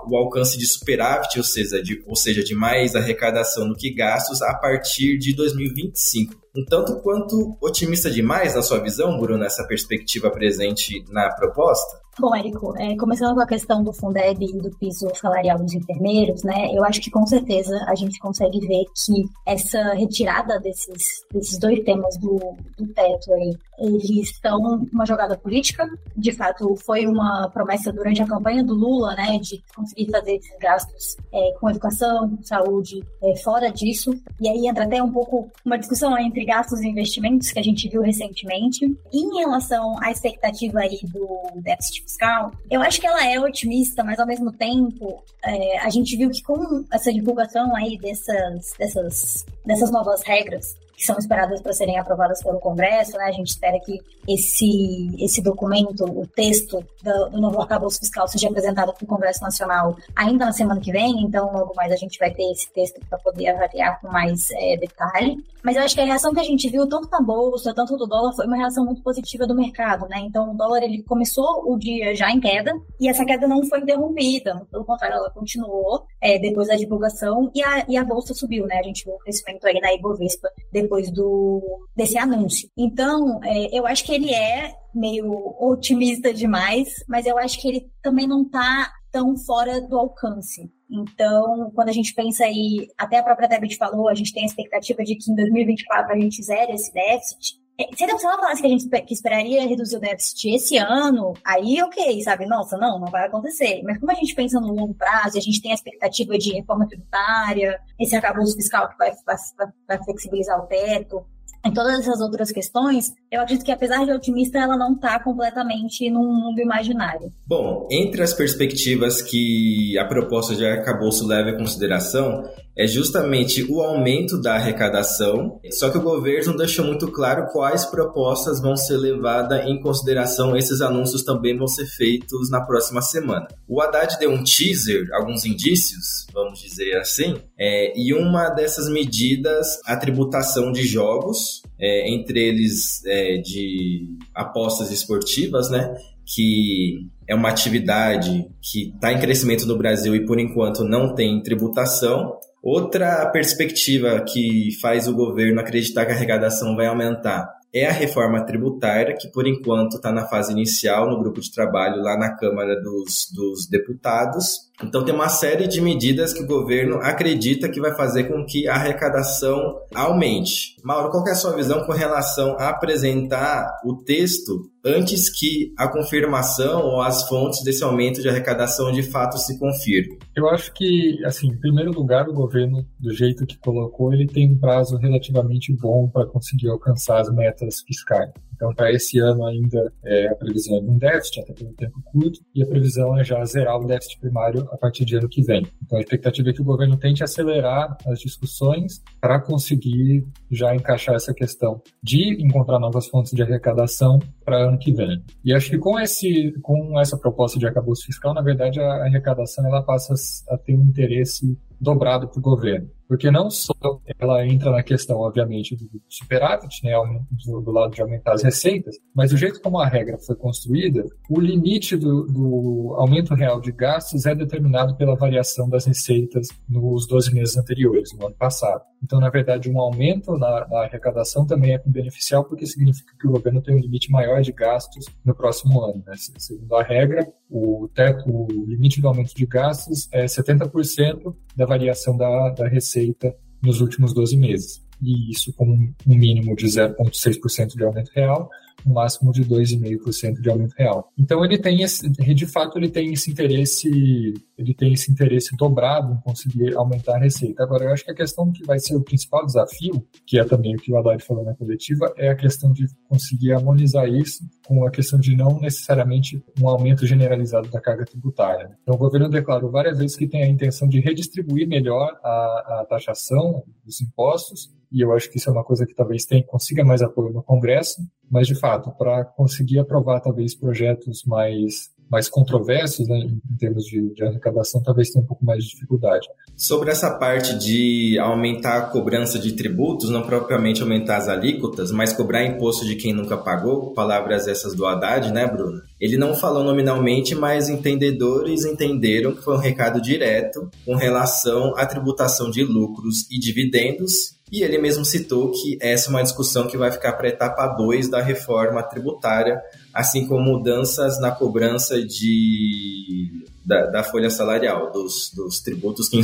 o 0.08 0.16
alcance 0.16 0.56
de 0.56 0.66
superávit, 0.66 1.36
ou 1.38 1.44
seja, 1.44 1.82
de, 1.82 2.02
ou 2.06 2.16
seja, 2.16 2.42
de 2.42 2.54
mais 2.54 2.96
arrecadação 2.96 3.68
do 3.68 3.76
que 3.76 3.92
gastos, 3.92 4.40
a 4.40 4.54
partir 4.54 5.18
de 5.18 5.34
2025. 5.36 6.34
Um 6.56 6.64
tanto 6.64 7.00
quanto 7.02 7.56
otimista 7.60 8.10
demais 8.10 8.54
na 8.54 8.62
sua 8.62 8.78
visão, 8.78 9.18
Bruno, 9.18 9.44
essa 9.44 9.66
perspectiva 9.66 10.30
presente 10.30 11.04
na 11.10 11.30
proposta? 11.34 12.05
Bom, 12.18 12.34
Érico, 12.34 12.74
é, 12.78 12.96
começando 12.96 13.34
com 13.34 13.42
a 13.42 13.46
questão 13.46 13.84
do 13.84 13.92
Fundeb 13.92 14.42
e 14.42 14.58
do 14.58 14.70
piso 14.78 15.06
salarial 15.14 15.58
dos 15.58 15.74
enfermeiros, 15.74 16.42
né, 16.44 16.74
eu 16.74 16.82
acho 16.82 16.98
que 16.98 17.10
com 17.10 17.26
certeza 17.26 17.76
a 17.86 17.94
gente 17.94 18.18
consegue 18.18 18.58
ver 18.60 18.86
que 18.94 19.28
essa 19.44 19.92
retirada 19.92 20.58
desses, 20.58 21.26
desses 21.30 21.58
dois 21.58 21.84
temas 21.84 22.16
do, 22.16 22.56
do 22.78 22.86
teto 22.94 23.34
aí, 23.34 23.54
eles 23.78 24.38
são 24.40 24.86
uma 24.92 25.04
jogada 25.04 25.36
política, 25.36 25.88
de 26.16 26.32
fato 26.32 26.74
foi 26.76 27.06
uma 27.06 27.48
promessa 27.50 27.92
durante 27.92 28.22
a 28.22 28.26
campanha 28.26 28.64
do 28.64 28.74
Lula, 28.74 29.14
né, 29.14 29.38
de 29.38 29.62
conseguir 29.74 30.10
fazer 30.10 30.36
esses 30.36 30.58
gastos 30.58 31.16
é, 31.32 31.52
com 31.58 31.70
educação, 31.70 32.38
saúde, 32.42 33.04
é, 33.22 33.36
fora 33.36 33.70
disso, 33.70 34.12
e 34.40 34.48
aí 34.48 34.66
entra 34.66 34.84
até 34.84 35.02
um 35.02 35.12
pouco 35.12 35.50
uma 35.64 35.78
discussão 35.78 36.18
entre 36.18 36.44
gastos 36.44 36.80
e 36.80 36.88
investimentos 36.88 37.50
que 37.50 37.58
a 37.58 37.62
gente 37.62 37.88
viu 37.88 38.02
recentemente, 38.02 38.84
e 39.12 39.18
em 39.18 39.38
relação 39.38 39.96
à 40.02 40.10
expectativa 40.10 40.80
aí 40.80 41.00
do 41.04 41.26
déficit 41.60 42.02
fiscal, 42.02 42.52
eu 42.70 42.80
acho 42.80 43.00
que 43.00 43.06
ela 43.06 43.26
é 43.26 43.38
otimista, 43.38 44.02
mas 44.02 44.18
ao 44.18 44.26
mesmo 44.26 44.52
tempo 44.52 45.22
é, 45.44 45.78
a 45.78 45.90
gente 45.90 46.16
viu 46.16 46.30
que 46.30 46.42
com 46.42 46.84
essa 46.92 47.12
divulgação 47.12 47.74
aí 47.74 47.96
dessas, 47.98 48.72
dessas, 48.78 49.46
dessas 49.66 49.90
novas 49.90 50.22
regras, 50.22 50.76
que 50.96 51.04
são 51.04 51.18
esperadas 51.18 51.60
para 51.60 51.72
serem 51.72 51.98
aprovadas 51.98 52.42
pelo 52.42 52.58
Congresso, 52.58 53.16
né? 53.18 53.24
A 53.24 53.32
gente 53.32 53.48
espera 53.48 53.78
que 53.80 54.00
esse, 54.26 55.14
esse 55.18 55.42
documento, 55.42 56.04
o 56.04 56.26
texto 56.26 56.82
do, 57.02 57.30
do 57.30 57.40
novo 57.40 57.60
arcabouço 57.60 57.98
fiscal 57.98 58.26
seja 58.26 58.48
apresentado 58.48 58.94
para 58.94 59.04
o 59.04 59.06
Congresso 59.06 59.42
Nacional 59.42 59.96
ainda 60.14 60.46
na 60.46 60.52
semana 60.52 60.80
que 60.80 60.90
vem, 60.90 61.22
então 61.22 61.52
logo 61.52 61.74
mais 61.76 61.92
a 61.92 61.96
gente 61.96 62.18
vai 62.18 62.32
ter 62.32 62.50
esse 62.50 62.72
texto 62.72 62.98
para 63.08 63.18
poder 63.18 63.48
avaliar 63.48 64.00
com 64.00 64.08
mais 64.08 64.50
é, 64.52 64.76
detalhe. 64.78 65.44
Mas 65.62 65.76
eu 65.76 65.82
acho 65.82 65.94
que 65.96 66.00
a 66.00 66.04
reação 66.04 66.32
que 66.32 66.38
a 66.40 66.44
gente 66.44 66.70
viu 66.70 66.88
tanto 66.88 67.08
na 67.10 67.20
bolsa, 67.20 67.74
tanto 67.74 67.96
do 67.96 68.06
dólar, 68.06 68.32
foi 68.34 68.46
uma 68.46 68.56
reação 68.56 68.84
muito 68.84 69.02
positiva 69.02 69.46
do 69.46 69.54
mercado, 69.54 70.06
né? 70.08 70.18
Então 70.20 70.52
o 70.52 70.56
dólar 70.56 70.82
ele 70.82 71.02
começou 71.02 71.64
o 71.66 71.76
dia 71.76 72.14
já 72.14 72.30
em 72.30 72.38
queda 72.40 72.72
e 73.00 73.08
essa 73.08 73.24
queda 73.24 73.48
não 73.48 73.64
foi 73.64 73.80
interrompida, 73.80 74.64
pelo 74.70 74.84
contrário, 74.84 75.16
ela 75.16 75.30
continuou 75.30 76.04
é, 76.20 76.38
depois 76.38 76.68
da 76.68 76.76
divulgação 76.76 77.50
e 77.54 77.62
a, 77.62 77.84
e 77.88 77.96
a 77.96 78.04
bolsa 78.04 78.32
subiu, 78.32 78.64
né? 78.66 78.78
A 78.78 78.82
gente 78.82 79.04
viu 79.04 79.14
o 79.14 79.18
crescimento 79.18 79.55
aí 79.64 79.80
na 79.80 79.94
Ibovespa 79.94 80.48
depois 80.72 81.10
do, 81.10 81.86
desse 81.94 82.18
anúncio. 82.18 82.68
Então, 82.76 83.40
é, 83.44 83.78
eu 83.78 83.86
acho 83.86 84.04
que 84.04 84.12
ele 84.12 84.32
é 84.34 84.74
meio 84.94 85.54
otimista 85.60 86.32
demais, 86.32 86.88
mas 87.08 87.26
eu 87.26 87.38
acho 87.38 87.60
que 87.60 87.68
ele 87.68 87.90
também 88.02 88.26
não 88.26 88.42
está 88.42 88.90
tão 89.12 89.36
fora 89.36 89.80
do 89.80 89.98
alcance. 89.98 90.70
Então, 90.90 91.70
quando 91.74 91.88
a 91.88 91.92
gente 91.92 92.14
pensa 92.14 92.44
aí, 92.44 92.88
até 92.98 93.18
a 93.18 93.22
própria 93.22 93.48
Debit 93.48 93.76
falou, 93.76 94.08
a 94.08 94.14
gente 94.14 94.32
tem 94.32 94.42
a 94.42 94.46
expectativa 94.46 95.02
de 95.02 95.16
que 95.16 95.30
em 95.30 95.34
2024 95.34 96.12
a 96.12 96.18
gente 96.18 96.42
zere 96.42 96.72
esse 96.72 96.92
déficit. 96.92 97.56
É, 97.78 97.94
se 97.94 98.04
ela 98.04 98.18
falasse 98.18 98.62
que 98.62 98.66
a 98.66 98.70
gente 98.70 98.88
que 98.88 99.14
esperaria 99.14 99.66
reduzir 99.68 99.96
o 99.96 100.00
déficit 100.00 100.54
esse 100.54 100.78
ano, 100.78 101.34
aí 101.44 101.82
ok, 101.82 102.22
sabe? 102.22 102.46
Nossa, 102.46 102.76
não, 102.78 102.98
não 102.98 103.10
vai 103.10 103.26
acontecer. 103.26 103.82
Mas 103.84 103.98
como 103.98 104.12
a 104.12 104.14
gente 104.14 104.34
pensa 104.34 104.58
no 104.58 104.72
longo 104.72 104.94
prazo, 104.94 105.36
a 105.36 105.40
gente 105.40 105.60
tem 105.60 105.72
a 105.72 105.74
expectativa 105.74 106.38
de 106.38 106.54
reforma 106.54 106.88
tributária, 106.88 107.78
esse 108.00 108.16
arcabouço 108.16 108.56
fiscal 108.56 108.88
que 108.88 108.96
vai, 108.96 109.12
vai, 109.26 109.36
vai 109.86 110.04
flexibilizar 110.04 110.58
o 110.58 110.66
teto, 110.66 111.24
em 111.66 111.72
todas 111.72 111.98
essas 111.98 112.20
outras 112.20 112.52
questões, 112.52 113.12
eu 113.30 113.40
acredito 113.40 113.64
que 113.64 113.72
apesar 113.72 114.04
de 114.04 114.12
otimista, 114.12 114.56
ela 114.56 114.76
não 114.76 114.94
está 114.94 115.18
completamente 115.18 116.08
num 116.08 116.32
mundo 116.32 116.60
imaginário. 116.60 117.32
Bom, 117.44 117.88
entre 117.90 118.22
as 118.22 118.32
perspectivas 118.32 119.20
que 119.20 119.98
a 119.98 120.04
proposta 120.04 120.54
de 120.54 120.64
arcabouço 120.64 121.26
leva 121.26 121.50
em 121.50 121.56
consideração, 121.56 122.44
é 122.76 122.86
justamente 122.86 123.64
o 123.64 123.80
aumento 123.80 124.38
da 124.40 124.54
arrecadação, 124.56 125.58
só 125.72 125.88
que 125.88 125.96
o 125.96 126.02
governo 126.02 126.56
deixou 126.56 126.84
muito 126.84 127.10
claro 127.10 127.46
quais 127.50 127.86
propostas 127.86 128.60
vão 128.60 128.76
ser 128.76 128.98
levadas 128.98 129.64
em 129.66 129.80
consideração. 129.80 130.56
Esses 130.56 130.80
anúncios 130.80 131.22
também 131.22 131.56
vão 131.56 131.66
ser 131.66 131.86
feitos 131.86 132.50
na 132.50 132.60
próxima 132.60 133.00
semana. 133.00 133.48
O 133.66 133.80
Haddad 133.80 134.18
deu 134.18 134.30
um 134.30 134.44
teaser, 134.44 135.08
alguns 135.14 135.46
indícios, 135.46 136.26
vamos 136.34 136.60
dizer 136.60 136.96
assim, 136.98 137.36
é, 137.58 137.98
e 137.98 138.12
uma 138.12 138.50
dessas 138.50 138.90
medidas, 138.90 139.78
a 139.86 139.96
tributação 139.96 140.70
de 140.70 140.86
jogos, 140.86 141.62
é, 141.80 142.10
entre 142.10 142.40
eles 142.40 143.04
é, 143.06 143.38
de 143.38 144.06
apostas 144.34 144.90
esportivas, 144.90 145.70
né? 145.70 145.94
Que 146.26 147.06
é 147.28 147.34
uma 147.34 147.48
atividade 147.48 148.46
que 148.60 148.90
está 148.94 149.12
em 149.12 149.20
crescimento 149.20 149.66
no 149.66 149.76
Brasil 149.76 150.14
e 150.14 150.24
por 150.26 150.38
enquanto 150.38 150.84
não 150.84 151.14
tem 151.14 151.42
tributação. 151.42 152.34
Outra 152.68 153.30
perspectiva 153.30 154.20
que 154.26 154.70
faz 154.82 155.06
o 155.06 155.14
governo 155.14 155.60
acreditar 155.60 156.04
que 156.04 156.10
a 156.10 156.16
arrecadação 156.16 156.74
vai 156.74 156.86
aumentar 156.86 157.48
é 157.72 157.86
a 157.86 157.92
reforma 157.92 158.44
tributária, 158.44 159.14
que 159.16 159.28
por 159.28 159.46
enquanto 159.46 159.98
está 159.98 160.10
na 160.10 160.26
fase 160.26 160.50
inicial 160.50 161.08
no 161.08 161.16
grupo 161.16 161.40
de 161.40 161.52
trabalho 161.52 162.02
lá 162.02 162.18
na 162.18 162.34
Câmara 162.34 162.74
dos, 162.82 163.30
dos 163.32 163.68
Deputados. 163.68 164.66
Então 164.82 165.04
tem 165.04 165.14
uma 165.14 165.28
série 165.28 165.68
de 165.68 165.80
medidas 165.80 166.32
que 166.32 166.42
o 166.42 166.46
governo 166.46 166.96
acredita 166.96 167.68
que 167.68 167.80
vai 167.80 167.94
fazer 167.94 168.24
com 168.24 168.44
que 168.44 168.66
a 168.66 168.74
arrecadação 168.74 169.78
aumente. 169.94 170.74
Mauro, 170.82 171.12
qual 171.12 171.24
é 171.28 171.30
a 171.30 171.36
sua 171.36 171.54
visão 171.54 171.84
com 171.86 171.92
relação 171.92 172.56
a 172.58 172.70
apresentar 172.70 173.70
o 173.84 173.94
texto 173.94 174.68
antes 174.86 175.28
que 175.28 175.74
a 175.76 175.88
confirmação 175.88 176.82
ou 176.84 177.00
as 177.02 177.28
fontes 177.28 177.62
desse 177.64 177.82
aumento 177.82 178.22
de 178.22 178.28
arrecadação 178.28 178.92
de 178.92 179.02
fato 179.02 179.36
se 179.36 179.58
confirmem? 179.58 180.16
Eu 180.34 180.48
acho 180.48 180.72
que, 180.72 181.18
assim, 181.24 181.48
em 181.48 181.56
primeiro 181.58 181.90
lugar, 181.90 182.28
o 182.28 182.32
governo, 182.32 182.86
do 183.00 183.12
jeito 183.12 183.44
que 183.44 183.58
colocou, 183.58 184.12
ele 184.12 184.26
tem 184.26 184.52
um 184.52 184.58
prazo 184.58 184.96
relativamente 184.96 185.74
bom 185.74 186.08
para 186.08 186.26
conseguir 186.26 186.68
alcançar 186.68 187.20
as 187.20 187.34
metas 187.34 187.80
fiscais. 187.80 188.30
Então, 188.56 188.74
para 188.74 188.90
esse 188.90 189.18
ano 189.18 189.44
ainda, 189.44 189.92
é, 190.02 190.28
a 190.28 190.34
previsão 190.34 190.78
é 190.78 190.80
de 190.80 190.90
um 190.90 190.98
déficit, 190.98 191.40
até 191.40 191.52
pelo 191.52 191.72
tempo 191.74 192.02
curto, 192.04 192.40
e 192.54 192.62
a 192.62 192.66
previsão 192.66 193.18
é 193.18 193.22
já 193.22 193.44
zerar 193.44 193.78
o 193.78 193.86
déficit 193.86 194.18
primário 194.18 194.66
a 194.72 194.78
partir 194.78 195.04
de 195.04 195.16
ano 195.16 195.28
que 195.28 195.42
vem. 195.42 195.66
Então, 195.84 195.98
a 195.98 196.00
expectativa 196.00 196.48
é 196.48 196.52
que 196.52 196.62
o 196.62 196.64
governo 196.64 196.96
tente 196.96 197.22
acelerar 197.22 197.96
as 198.06 198.18
discussões 198.18 199.02
para 199.20 199.38
conseguir 199.38 200.26
já 200.50 200.74
encaixar 200.74 201.14
essa 201.14 201.34
questão 201.34 201.82
de 202.02 202.42
encontrar 202.42 202.78
novas 202.78 203.06
fontes 203.08 203.32
de 203.32 203.42
arrecadação 203.42 204.18
para 204.44 204.68
ano 204.68 204.78
que 204.78 204.92
vem. 204.92 205.22
E 205.44 205.52
acho 205.52 205.70
que 205.70 205.78
com, 205.78 206.00
esse, 206.00 206.52
com 206.62 206.98
essa 206.98 207.18
proposta 207.18 207.58
de 207.58 207.66
arcabouço 207.66 208.06
fiscal, 208.06 208.32
na 208.32 208.42
verdade, 208.42 208.80
a 208.80 209.04
arrecadação 209.04 209.66
ela 209.66 209.82
passa 209.82 210.14
a 210.48 210.56
ter 210.56 210.74
um 210.74 210.84
interesse 210.84 211.58
dobrado 211.80 212.28
para 212.28 212.38
o 212.38 212.42
governo. 212.42 212.88
Porque 213.08 213.30
não 213.30 213.50
só 213.50 213.74
ela 214.18 214.44
entra 214.46 214.70
na 214.70 214.82
questão, 214.82 215.18
obviamente, 215.18 215.76
do 215.76 216.00
superávit, 216.08 216.84
né, 216.84 216.92
do, 217.44 217.60
do 217.60 217.70
lado 217.70 217.94
de 217.94 218.02
aumentar 218.02 218.32
as 218.32 218.42
receitas, 218.42 218.96
mas 219.14 219.30
do 219.30 219.36
jeito 219.36 219.60
como 219.60 219.78
a 219.78 219.86
regra 219.86 220.18
foi 220.18 220.34
construída, 220.34 221.04
o 221.30 221.40
limite 221.40 221.96
do, 221.96 222.26
do 222.26 222.94
aumento 222.96 223.34
real 223.34 223.60
de 223.60 223.70
gastos 223.72 224.26
é 224.26 224.34
determinado 224.34 224.96
pela 224.96 225.14
variação 225.14 225.68
das 225.68 225.86
receitas 225.86 226.48
nos 226.68 227.06
12 227.06 227.32
meses 227.32 227.56
anteriores, 227.56 228.12
no 228.12 228.26
ano 228.26 228.34
passado. 228.34 228.82
Então, 229.02 229.20
na 229.20 229.28
verdade, 229.28 229.70
um 229.70 229.78
aumento 229.78 230.32
na, 230.32 230.66
na 230.68 230.84
arrecadação 230.84 231.46
também 231.46 231.74
é 231.74 231.82
beneficial, 231.84 232.44
porque 232.44 232.66
significa 232.66 233.12
que 233.18 233.26
o 233.26 233.30
governo 233.30 233.62
tem 233.62 233.74
um 233.74 233.78
limite 233.78 234.10
maior 234.10 234.40
de 234.40 234.52
gastos 234.52 235.04
no 235.24 235.34
próximo 235.34 235.80
ano. 235.84 236.02
Né? 236.04 236.14
Segundo 236.16 236.74
a 236.74 236.82
regra, 236.82 237.26
o, 237.48 237.88
teto, 237.94 238.24
o 238.28 238.66
limite 238.66 239.00
do 239.00 239.08
aumento 239.08 239.34
de 239.34 239.46
gastos 239.46 240.08
é 240.12 240.24
70% 240.24 241.34
da 241.54 241.66
variação 241.66 242.16
da, 242.16 242.50
da 242.50 242.66
receita 242.66 242.95
nos 243.62 243.80
últimos 243.80 244.12
12 244.12 244.36
meses. 244.36 244.82
E 245.02 245.30
isso 245.30 245.52
com 245.54 245.66
um 245.66 245.94
mínimo 246.06 246.56
de 246.56 246.66
0,6% 246.66 247.76
de 247.76 247.84
aumento 247.84 248.10
real 248.14 248.50
um 248.84 248.92
máximo 248.92 249.32
de 249.32 249.44
2,5% 249.44 250.40
de 250.40 250.50
aumento 250.50 250.74
real. 250.76 251.12
Então 251.18 251.44
ele 251.44 251.58
tem 251.58 251.82
esse, 251.82 252.08
de 252.08 252.46
fato 252.46 252.78
ele 252.78 252.88
tem 252.88 253.12
esse 253.12 253.30
interesse, 253.30 254.34
ele 254.58 254.74
tem 254.74 254.92
esse 254.92 255.10
interesse 255.10 255.56
dobrado 255.56 256.14
em 256.14 256.20
conseguir 256.20 256.74
aumentar 256.76 257.16
a 257.16 257.18
receita. 257.18 257.62
Agora 257.62 257.84
eu 257.84 257.92
acho 257.92 258.04
que 258.04 258.10
a 258.10 258.14
questão 258.14 258.52
que 258.52 258.64
vai 258.64 258.78
ser 258.78 258.96
o 258.96 259.02
principal 259.02 259.44
desafio, 259.44 260.06
que 260.26 260.38
é 260.38 260.44
também 260.44 260.74
o 260.74 260.78
que 260.78 260.92
o 260.92 260.98
Haddad 260.98 261.22
falou 261.22 261.44
na 261.44 261.54
coletiva, 261.54 262.12
é 262.16 262.28
a 262.28 262.36
questão 262.36 262.72
de 262.72 262.86
conseguir 263.08 263.52
harmonizar 263.52 264.08
isso 264.08 264.44
com 264.66 264.84
a 264.84 264.90
questão 264.90 265.18
de 265.18 265.36
não 265.36 265.60
necessariamente 265.60 266.42
um 266.60 266.68
aumento 266.68 267.06
generalizado 267.06 267.68
da 267.68 267.80
carga 267.80 268.04
tributária. 268.04 268.76
Então 268.82 268.94
o 268.94 268.98
governo 268.98 269.28
declarou 269.28 269.70
várias 269.70 269.98
vezes 269.98 270.16
que 270.16 270.26
tem 270.26 270.42
a 270.42 270.48
intenção 270.48 270.88
de 270.88 271.00
redistribuir 271.00 271.68
melhor 271.68 272.18
a, 272.22 272.80
a 272.80 272.86
taxação 272.88 273.62
dos 273.84 274.00
impostos 274.00 274.76
e 274.90 275.00
eu 275.00 275.12
acho 275.12 275.30
que 275.30 275.38
isso 275.38 275.48
é 275.48 275.52
uma 275.52 275.64
coisa 275.64 275.86
que 275.86 275.94
talvez 275.94 276.24
tenha, 276.24 276.42
consiga 276.44 276.84
mais 276.84 277.02
apoio 277.02 277.32
no 277.32 277.42
Congresso, 277.42 278.00
mas 278.30 278.46
de 278.46 278.54
fato, 278.54 278.65
para 278.98 279.24
conseguir 279.24 279.78
aprovar 279.78 280.20
talvez 280.20 280.54
projetos 280.54 281.24
mais 281.24 281.90
mais 282.10 282.28
controversos 282.28 283.08
né, 283.08 283.18
em 283.18 283.56
termos 283.58 283.84
de, 283.84 284.14
de, 284.14 284.24
arrecadação, 284.24 284.82
talvez 284.82 285.10
tenha 285.10 285.22
um 285.22 285.26
pouco 285.26 285.44
mais 285.44 285.64
de 285.64 285.70
dificuldade. 285.70 286.26
Sobre 286.56 286.90
essa 286.90 287.10
parte 287.18 287.58
de 287.58 288.18
aumentar 288.18 288.78
a 288.78 288.86
cobrança 288.86 289.38
de 289.38 289.52
tributos, 289.52 290.08
não 290.08 290.22
propriamente 290.22 290.80
aumentar 290.80 291.18
as 291.18 291.28
alíquotas, 291.28 291.90
mas 291.90 292.12
cobrar 292.12 292.44
imposto 292.44 292.86
de 292.86 292.96
quem 292.96 293.12
nunca 293.12 293.36
pagou, 293.36 293.92
palavras 293.92 294.46
essas 294.46 294.74
do 294.74 294.86
Haddad, 294.86 295.32
né, 295.32 295.46
Bruno? 295.46 295.82
Ele 296.00 296.16
não 296.16 296.34
falou 296.34 296.64
nominalmente, 296.64 297.34
mas 297.34 297.68
entendedores 297.68 298.64
entenderam 298.64 299.34
que 299.34 299.42
foi 299.42 299.54
um 299.54 299.60
recado 299.60 300.00
direto 300.00 300.70
com 300.84 300.94
relação 300.94 301.76
à 301.76 301.84
tributação 301.84 302.50
de 302.50 302.62
lucros 302.62 303.30
e 303.30 303.38
dividendos 303.38 304.35
e 304.50 304.62
ele 304.62 304.78
mesmo 304.78 305.04
citou 305.04 305.50
que 305.50 305.76
essa 305.80 306.08
é 306.08 306.10
uma 306.10 306.22
discussão 306.22 306.68
que 306.68 306.76
vai 306.76 306.92
ficar 306.92 307.14
para 307.14 307.26
a 307.26 307.30
etapa 307.30 307.66
2 307.66 308.08
da 308.08 308.22
reforma 308.22 308.82
tributária, 308.82 309.60
assim 309.92 310.26
como 310.26 310.40
mudanças 310.40 311.20
na 311.20 311.32
cobrança 311.32 312.00
de, 312.00 313.44
da, 313.64 313.86
da 313.86 314.02
folha 314.04 314.30
salarial, 314.30 314.92
dos, 314.92 315.32
dos 315.34 315.58
tributos 315.60 316.08
que 316.08 316.20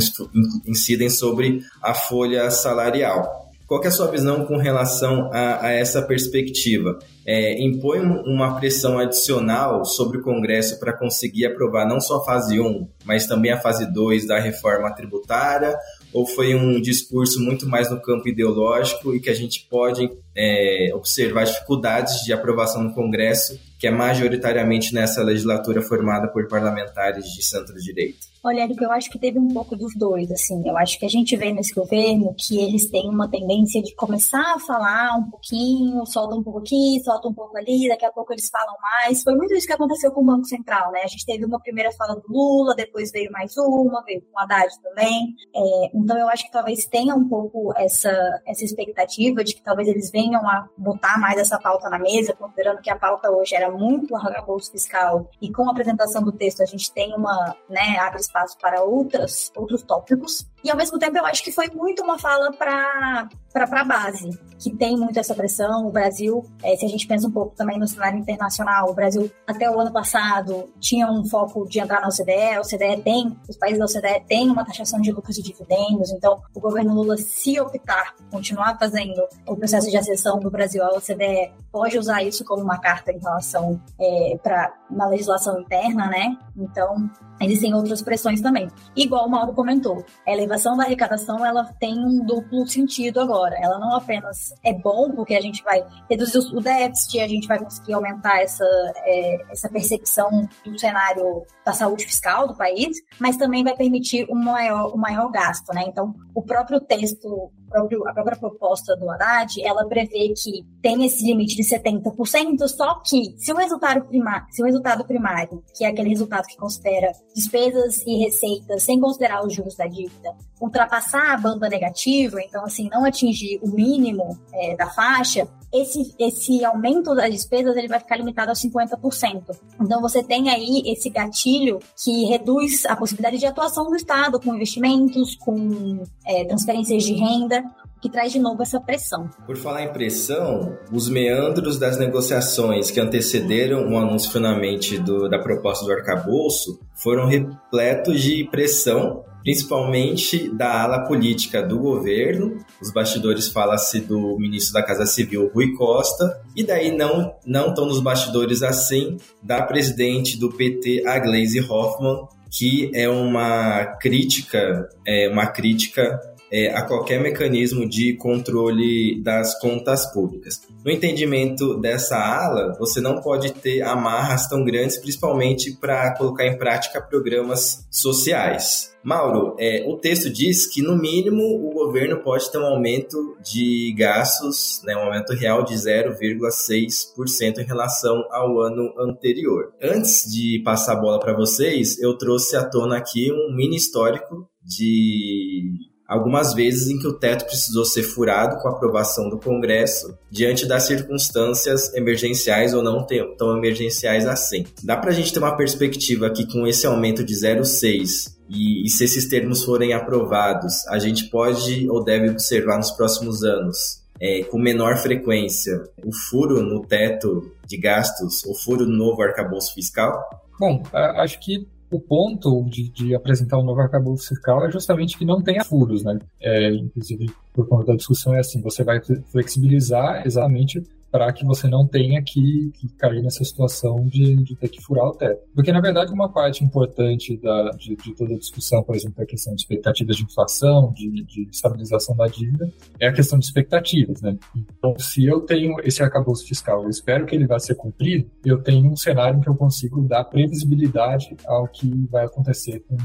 incidem 0.65 1.09
sobre 1.09 1.61
a 1.81 1.93
folha 1.93 2.49
salarial. 2.49 3.43
Qual 3.67 3.83
é 3.83 3.87
a 3.87 3.91
sua 3.91 4.07
visão 4.07 4.45
com 4.45 4.57
relação 4.57 5.29
a, 5.33 5.65
a 5.65 5.71
essa 5.71 6.01
perspectiva? 6.01 6.99
É, 7.25 7.61
impõe 7.61 7.99
uma 7.99 8.57
pressão 8.57 8.99
adicional 8.99 9.83
sobre 9.83 10.19
o 10.19 10.21
Congresso 10.21 10.79
para 10.79 10.97
conseguir 10.97 11.45
aprovar 11.45 11.87
não 11.87 11.99
só 11.99 12.17
a 12.17 12.25
fase 12.25 12.59
1, 12.59 12.87
mas 13.03 13.25
também 13.25 13.51
a 13.51 13.59
fase 13.59 13.91
2 13.91 14.27
da 14.27 14.39
reforma 14.39 14.93
tributária? 14.93 15.75
Ou 16.13 16.27
foi 16.27 16.53
um 16.55 16.79
discurso 16.79 17.41
muito 17.41 17.67
mais 17.67 17.89
no 17.89 17.99
campo 17.99 18.27
ideológico 18.27 19.13
e 19.15 19.19
que 19.19 19.29
a 19.29 19.33
gente 19.33 19.65
pode 19.69 20.09
é, 20.35 20.91
observar 20.93 21.45
dificuldades 21.45 22.23
de 22.23 22.33
aprovação 22.33 22.83
no 22.83 22.93
Congresso, 22.93 23.59
que 23.79 23.87
é 23.87 23.91
majoritariamente 23.91 24.93
nessa 24.93 25.21
legislatura 25.21 25.81
formada 25.81 26.27
por 26.29 26.47
parlamentares 26.47 27.25
de 27.25 27.43
centro-direita? 27.43 28.33
Olha, 28.45 28.63
Érico, 28.63 28.83
eu 28.83 28.91
acho 28.91 29.09
que 29.09 29.17
teve 29.17 29.39
um 29.39 29.47
pouco 29.47 29.73
dos 29.73 29.95
dois, 29.95 30.29
assim. 30.29 30.61
Eu 30.67 30.77
acho 30.77 30.99
que 30.99 31.05
a 31.05 31.09
gente 31.09 31.33
vê 31.37 31.53
nesse 31.53 31.73
governo 31.73 32.35
que 32.37 32.59
eles 32.59 32.89
têm 32.89 33.09
uma 33.09 33.29
tendência 33.29 33.81
de 33.81 33.95
começar 33.95 34.55
a 34.55 34.59
falar 34.59 35.17
um 35.17 35.29
pouquinho, 35.29 36.05
solta 36.05 36.35
um 36.35 36.43
pouco 36.43 36.59
aqui, 36.59 37.01
solta 37.05 37.29
um 37.29 37.33
pouco 37.33 37.55
ali, 37.57 37.87
daqui 37.87 38.05
a 38.05 38.11
pouco 38.11 38.33
eles 38.33 38.49
falam 38.49 38.75
mais. 38.81 39.23
Foi 39.23 39.33
muito 39.35 39.53
isso 39.53 39.65
que 39.65 39.71
aconteceu 39.71 40.11
com 40.11 40.21
o 40.21 40.25
Banco 40.25 40.45
Central, 40.45 40.91
né? 40.91 41.01
A 41.05 41.07
gente 41.07 41.25
teve 41.25 41.45
uma 41.45 41.59
primeira 41.59 41.89
fala 41.93 42.15
do 42.15 42.23
Lula, 42.27 42.75
depois 42.75 43.11
veio 43.11 43.31
mais 43.31 43.55
uma, 43.55 44.03
veio 44.03 44.21
com 44.21 44.37
o 44.37 44.39
Haddad 44.39 44.73
também. 44.81 45.35
É, 45.55 45.91
então 45.93 46.17
eu 46.17 46.27
acho 46.27 46.43
que 46.43 46.51
talvez 46.51 46.85
tenha 46.85 47.15
um 47.15 47.29
pouco 47.29 47.73
essa, 47.77 48.11
essa 48.45 48.65
expectativa 48.65 49.41
de 49.41 49.55
que 49.55 49.63
talvez 49.63 49.87
eles 49.87 50.11
venham 50.11 50.22
a 50.35 50.67
botar 50.77 51.17
mais 51.19 51.37
essa 51.37 51.59
pauta 51.59 51.89
na 51.89 51.99
mesa, 51.99 52.33
considerando 52.33 52.81
que 52.81 52.89
a 52.89 52.95
pauta 52.95 53.29
hoje 53.31 53.55
era 53.55 53.71
muito 53.71 54.15
arcabouço 54.15 54.71
fiscal 54.71 55.29
e 55.41 55.51
com 55.51 55.67
a 55.67 55.71
apresentação 55.71 56.23
do 56.23 56.31
texto 56.31 56.61
a 56.61 56.65
gente 56.65 56.91
tem 56.91 57.13
uma, 57.15 57.55
né, 57.69 57.97
abre 57.99 58.19
espaço 58.19 58.57
para 58.59 58.83
outras, 58.83 59.51
outros 59.55 59.81
tópicos. 59.83 60.47
E 60.63 60.71
ao 60.71 60.77
mesmo 60.77 60.97
tempo 60.97 61.17
eu 61.17 61.25
acho 61.25 61.43
que 61.43 61.51
foi 61.51 61.67
muito 61.69 62.03
uma 62.03 62.17
fala 62.17 62.51
para 62.53 63.27
a 63.53 63.83
base, 63.83 64.29
que 64.57 64.73
tem 64.75 64.97
muito 64.97 65.19
essa 65.19 65.35
pressão. 65.35 65.87
O 65.87 65.91
Brasil, 65.91 66.45
é, 66.63 66.75
se 66.75 66.85
a 66.85 66.89
gente 66.89 67.05
pensa 67.05 67.27
um 67.27 67.31
pouco 67.31 67.53
também 67.55 67.77
no 67.77 67.87
cenário 67.87 68.17
internacional, 68.17 68.89
o 68.89 68.93
Brasil 68.93 69.29
até 69.45 69.69
o 69.69 69.79
ano 69.79 69.91
passado 69.91 70.69
tinha 70.79 71.11
um 71.11 71.25
foco 71.25 71.67
de 71.67 71.79
entrar 71.79 71.99
na 71.99 72.07
OCDE, 72.07 72.55
a 72.55 72.61
OCDE 72.61 73.01
tem, 73.03 73.37
os 73.49 73.57
países 73.57 73.79
da 73.79 73.85
OCDE 73.85 74.25
têm 74.27 74.49
uma 74.49 74.65
taxação 74.65 75.01
de 75.01 75.11
lucros 75.11 75.37
e 75.37 75.43
dividendos, 75.43 76.11
então 76.11 76.41
o 76.53 76.59
governo 76.59 76.93
Lula, 76.93 77.17
se 77.17 77.59
optar 77.59 78.15
continuar 78.31 78.77
fazendo 78.79 79.21
o 79.47 79.55
processo 79.55 79.89
de 79.89 79.97
acessão 79.97 80.39
do 80.39 80.49
Brasil 80.49 80.83
à 80.83 80.89
OCDE, 80.93 81.51
pode 81.71 81.97
usar 81.97 82.23
isso 82.23 82.45
como 82.45 82.63
uma 82.63 82.79
carta 82.79 83.11
em 83.11 83.19
relação 83.19 83.81
é, 83.99 84.37
para 84.41 84.73
na 84.89 85.07
legislação 85.07 85.59
interna, 85.59 86.07
né? 86.07 86.37
Então, 86.55 87.09
existem 87.41 87.73
outras 87.73 88.01
pressões 88.01 88.41
também. 88.41 88.69
Igual 88.95 89.27
o 89.27 89.29
Mauro 89.29 89.53
comentou, 89.53 90.05
a 90.25 90.31
elevação 90.53 90.77
da 90.77 90.83
arrecadação 90.83 91.45
ela 91.45 91.65
tem 91.79 91.97
um 91.97 92.23
duplo 92.25 92.67
sentido 92.67 93.19
agora. 93.19 93.55
Ela 93.59 93.79
não 93.79 93.95
apenas 93.95 94.53
é 94.63 94.73
bom 94.73 95.11
porque 95.11 95.35
a 95.35 95.41
gente 95.41 95.63
vai 95.63 95.83
reduzir 96.09 96.37
o 96.37 96.61
déficit, 96.61 97.19
a 97.19 97.27
gente 97.27 97.47
vai 97.47 97.59
conseguir 97.59 97.93
aumentar 97.93 98.41
essa, 98.41 98.65
é, 98.97 99.51
essa 99.51 99.69
percepção 99.69 100.47
do 100.65 100.79
cenário 100.79 101.43
da 101.65 101.73
saúde 101.73 102.05
fiscal 102.05 102.47
do 102.47 102.55
país, 102.55 102.97
mas 103.19 103.37
também 103.37 103.63
vai 103.63 103.75
permitir 103.75 104.27
um 104.29 104.35
maior, 104.35 104.93
um 104.93 104.97
maior 104.97 105.29
gasto, 105.31 105.73
né? 105.73 105.83
Então, 105.87 106.13
o 106.35 106.41
próprio 106.41 106.79
texto 106.79 107.51
próprio, 107.73 108.07
a 108.07 108.13
própria 108.13 108.37
proposta 108.37 108.95
do 108.95 109.09
Haddad, 109.09 109.61
ela 109.63 109.85
prevê 109.85 110.33
que 110.35 110.63
tem 110.81 111.05
esse 111.05 111.25
limite 111.25 111.55
de 111.55 111.63
70%, 111.63 112.67
só 112.67 112.95
que 112.99 113.35
se 113.37 113.51
o 113.51 113.55
resultado 113.55 114.05
primário, 114.05 114.45
se 114.51 114.61
o 114.61 114.65
resultado 114.65 115.03
primário, 115.05 115.63
que 115.75 115.83
é 115.83 115.87
aquele 115.87 116.09
resultado 116.09 116.45
que 116.45 116.55
considera 116.55 117.11
despesas 117.35 118.03
e 118.05 118.17
receitas 118.23 118.83
sem 118.83 118.99
considerar 118.99 119.45
os 119.45 119.53
juros 119.53 119.75
da 119.75 119.87
dívida, 119.87 120.35
ultrapassar 120.61 121.33
a 121.33 121.37
banda 121.37 121.67
negativa, 121.67 122.41
então 122.41 122.63
assim, 122.63 122.89
não 122.89 123.03
atingir 123.03 123.59
o 123.61 123.69
mínimo 123.69 124.37
é, 124.53 124.75
da 124.75 124.87
faixa, 124.87 125.47
esse, 125.73 126.13
esse 126.19 126.63
aumento 126.63 127.15
das 127.15 127.31
despesas 127.31 127.75
ele 127.75 127.87
vai 127.87 127.99
ficar 127.99 128.15
limitado 128.15 128.51
a 128.51 128.53
50%. 128.53 129.43
Então 129.81 129.99
você 129.99 130.23
tem 130.23 130.49
aí 130.49 130.83
esse 130.85 131.09
gatilho 131.09 131.79
que 132.01 132.25
reduz 132.25 132.85
a 132.85 132.95
possibilidade 132.95 133.39
de 133.39 133.45
atuação 133.47 133.89
do 133.89 133.95
Estado 133.95 134.39
com 134.39 134.53
investimentos, 134.53 135.35
com 135.35 136.03
é, 136.25 136.45
transferências 136.45 137.03
de 137.03 137.13
renda, 137.13 137.62
que 138.01 138.09
traz 138.09 138.33
de 138.33 138.39
novo 138.39 138.61
essa 138.61 138.79
pressão. 138.81 139.29
Por 139.45 139.55
falar 139.55 139.83
em 139.83 139.93
pressão, 139.93 140.77
os 140.91 141.07
meandros 141.07 141.79
das 141.79 141.97
negociações 141.97 142.91
que 142.91 142.99
antecederam 142.99 143.89
o 143.89 143.97
anúncio 143.97 144.31
finalmente 144.31 144.97
do, 144.97 145.29
da 145.29 145.39
proposta 145.39 145.85
do 145.85 145.91
arcabouço 145.91 146.79
foram 146.95 147.27
repletos 147.27 148.21
de 148.21 148.43
pressão 148.51 149.23
principalmente 149.43 150.49
da 150.49 150.81
ala 150.83 151.05
política 151.05 151.61
do 151.61 151.77
governo. 151.77 152.57
Os 152.81 152.91
bastidores 152.91 153.49
fala-se 153.49 153.99
do 153.99 154.37
ministro 154.39 154.73
da 154.73 154.81
Casa 154.81 155.05
Civil, 155.05 155.51
Rui 155.53 155.73
Costa, 155.73 156.41
e 156.55 156.63
daí 156.63 156.95
não 156.95 157.35
não 157.45 157.69
estão 157.69 157.85
nos 157.85 157.99
bastidores 157.99 158.63
assim 158.63 159.17
da 159.41 159.61
presidente 159.61 160.39
do 160.39 160.49
PT, 160.49 161.03
a 161.05 161.19
Gleisi 161.19 161.59
Hoffmann, 161.59 162.25
que 162.49 162.89
é 162.93 163.09
uma 163.09 163.85
crítica, 163.99 164.87
é 165.05 165.27
uma 165.27 165.47
crítica 165.47 166.19
é, 166.53 166.71
a 166.71 166.83
qualquer 166.83 167.19
mecanismo 167.19 167.89
de 167.89 168.13
controle 168.13 169.19
das 169.23 169.59
contas 169.59 170.05
públicas. 170.13 170.61
No 170.85 170.91
entendimento 170.91 171.79
dessa 171.79 172.15
ala, 172.15 172.75
você 172.77 173.01
não 173.01 173.19
pode 173.19 173.51
ter 173.53 173.81
amarras 173.81 174.47
tão 174.47 174.63
grandes, 174.63 174.97
principalmente 174.97 175.71
para 175.71 176.15
colocar 176.15 176.45
em 176.45 176.55
prática 176.55 177.01
programas 177.01 177.87
sociais. 177.89 178.93
Mauro, 179.03 179.55
é, 179.59 179.83
o 179.87 179.97
texto 179.97 180.29
diz 180.29 180.67
que, 180.67 180.81
no 180.81 180.95
mínimo, 180.95 181.43
o 181.43 181.71
governo 181.73 182.21
pode 182.21 182.49
ter 182.51 182.59
um 182.59 182.65
aumento 182.65 183.35
de 183.43 183.93
gastos, 183.97 184.81
né, 184.85 184.95
um 184.95 185.05
aumento 185.05 185.33
real 185.33 185.63
de 185.63 185.73
0,6% 185.73 187.57
em 187.57 187.65
relação 187.65 188.23
ao 188.31 188.61
ano 188.61 188.93
anterior. 188.99 189.73
Antes 189.81 190.31
de 190.31 190.61
passar 190.63 190.93
a 190.93 191.01
bola 191.01 191.19
para 191.19 191.35
vocês, 191.35 191.99
eu 191.99 192.15
trouxe 192.15 192.55
à 192.55 192.63
tona 192.63 192.95
aqui 192.95 193.29
um 193.31 193.53
mini 193.53 193.75
histórico 193.75 194.47
de 194.63 195.92
algumas 196.13 196.53
vezes 196.53 196.89
em 196.89 196.99
que 196.99 197.07
o 197.07 197.13
teto 197.13 197.45
precisou 197.45 197.83
ser 197.83 198.03
furado 198.03 198.61
com 198.61 198.67
aprovação 198.67 199.29
do 199.29 199.39
Congresso, 199.39 200.15
diante 200.29 200.67
das 200.67 200.83
circunstâncias 200.83 201.91
emergenciais 201.95 202.71
ou 202.71 202.83
não 202.83 203.03
tão 203.35 203.57
emergenciais 203.57 204.27
assim. 204.27 204.63
Dá 204.83 204.95
para 204.95 205.09
a 205.09 205.13
gente 205.13 205.33
ter 205.33 205.39
uma 205.39 205.57
perspectiva 205.57 206.29
que 206.29 206.45
com 206.45 206.67
esse 206.67 206.85
aumento 206.85 207.23
de 207.23 207.33
0,6 207.33 208.31
e, 208.47 208.85
e, 208.85 208.89
se 208.89 209.05
esses 209.05 209.27
termos 209.27 209.63
forem 209.63 209.93
aprovados, 209.93 210.85
a 210.87 210.99
gente 210.99 211.31
pode 211.31 211.89
ou 211.89 212.03
deve 212.03 212.29
observar 212.29 212.77
nos 212.77 212.91
próximos 212.91 213.43
anos, 213.43 214.03
é, 214.21 214.43
com 214.43 214.59
menor 214.59 214.97
frequência, 214.97 215.81
o 216.05 216.13
furo 216.13 216.61
no 216.61 216.85
teto 216.85 217.51
de 217.65 217.77
gastos, 217.77 218.43
o 218.45 218.53
furo 218.53 218.85
no 218.85 218.95
novo 218.95 219.23
arcabouço 219.23 219.73
fiscal? 219.73 220.21
Bom, 220.59 220.83
acho 220.93 221.39
que 221.39 221.67
o 221.95 221.99
ponto 221.99 222.63
de, 222.65 222.89
de, 222.89 223.15
apresentar 223.15 223.57
um 223.59 223.63
novo 223.63 223.81
arcabouço 223.81 224.29
fiscal 224.29 224.65
é 224.65 224.71
justamente 224.71 225.17
que 225.17 225.25
não 225.25 225.41
tenha 225.41 225.63
furos, 225.63 226.03
né? 226.03 226.17
É, 226.41 226.73
inclusive, 226.73 227.29
por 227.53 227.67
conta 227.67 227.87
da 227.87 227.95
discussão, 227.95 228.33
é 228.33 228.39
assim, 228.39 228.61
você 228.61 228.83
vai 228.83 228.99
flexibilizar 229.31 230.25
exatamente 230.25 230.83
para 231.13 231.31
que 231.31 231.45
você 231.45 231.67
não 231.67 231.87
tenha 231.87 232.23
que, 232.23 232.71
que, 232.73 232.87
cair 232.97 233.21
nessa 233.21 233.43
situação 233.43 234.03
de, 234.07 234.35
de 234.37 234.55
ter 234.55 234.67
que 234.67 234.81
furar 234.81 235.05
o 235.05 235.11
teto. 235.11 235.43
Porque, 235.53 235.71
na 235.71 235.79
verdade, 235.79 236.11
uma 236.11 236.27
parte 236.27 236.63
importante 236.63 237.37
da, 237.37 237.69
de, 237.77 237.95
de, 237.95 238.15
toda 238.15 238.33
a 238.33 238.37
discussão, 238.37 238.81
por 238.81 238.95
exemplo, 238.95 239.21
a 239.21 239.25
questão 239.27 239.53
de 239.53 239.61
expectativas 239.61 240.17
de 240.17 240.23
inflação, 240.23 240.91
de, 240.91 241.23
de, 241.23 241.47
estabilização 241.51 242.15
da 242.15 242.25
dívida, 242.25 242.67
é 242.99 243.09
a 243.09 243.13
questão 243.13 243.37
de 243.37 243.45
expectativas, 243.45 244.23
né? 244.23 244.35
Então, 244.55 244.97
se 244.97 245.23
eu 245.23 245.41
tenho 245.41 245.75
esse 245.83 246.01
arcabouço 246.01 246.47
fiscal, 246.47 246.81
eu 246.81 246.89
espero 246.89 247.27
que 247.27 247.35
ele 247.35 247.45
vá 247.45 247.59
ser 247.59 247.75
cumprido, 247.75 248.27
eu 248.43 248.63
tenho 248.63 248.89
um 248.89 248.95
cenário 248.95 249.37
em 249.37 249.41
que 249.41 249.49
eu 249.49 249.55
consigo 249.55 250.01
dar 250.07 250.23
previsibilidade 250.23 251.37
ao 251.45 251.67
que 251.67 252.07
vai 252.09 252.25
acontecer 252.25 252.83
com 252.89 252.97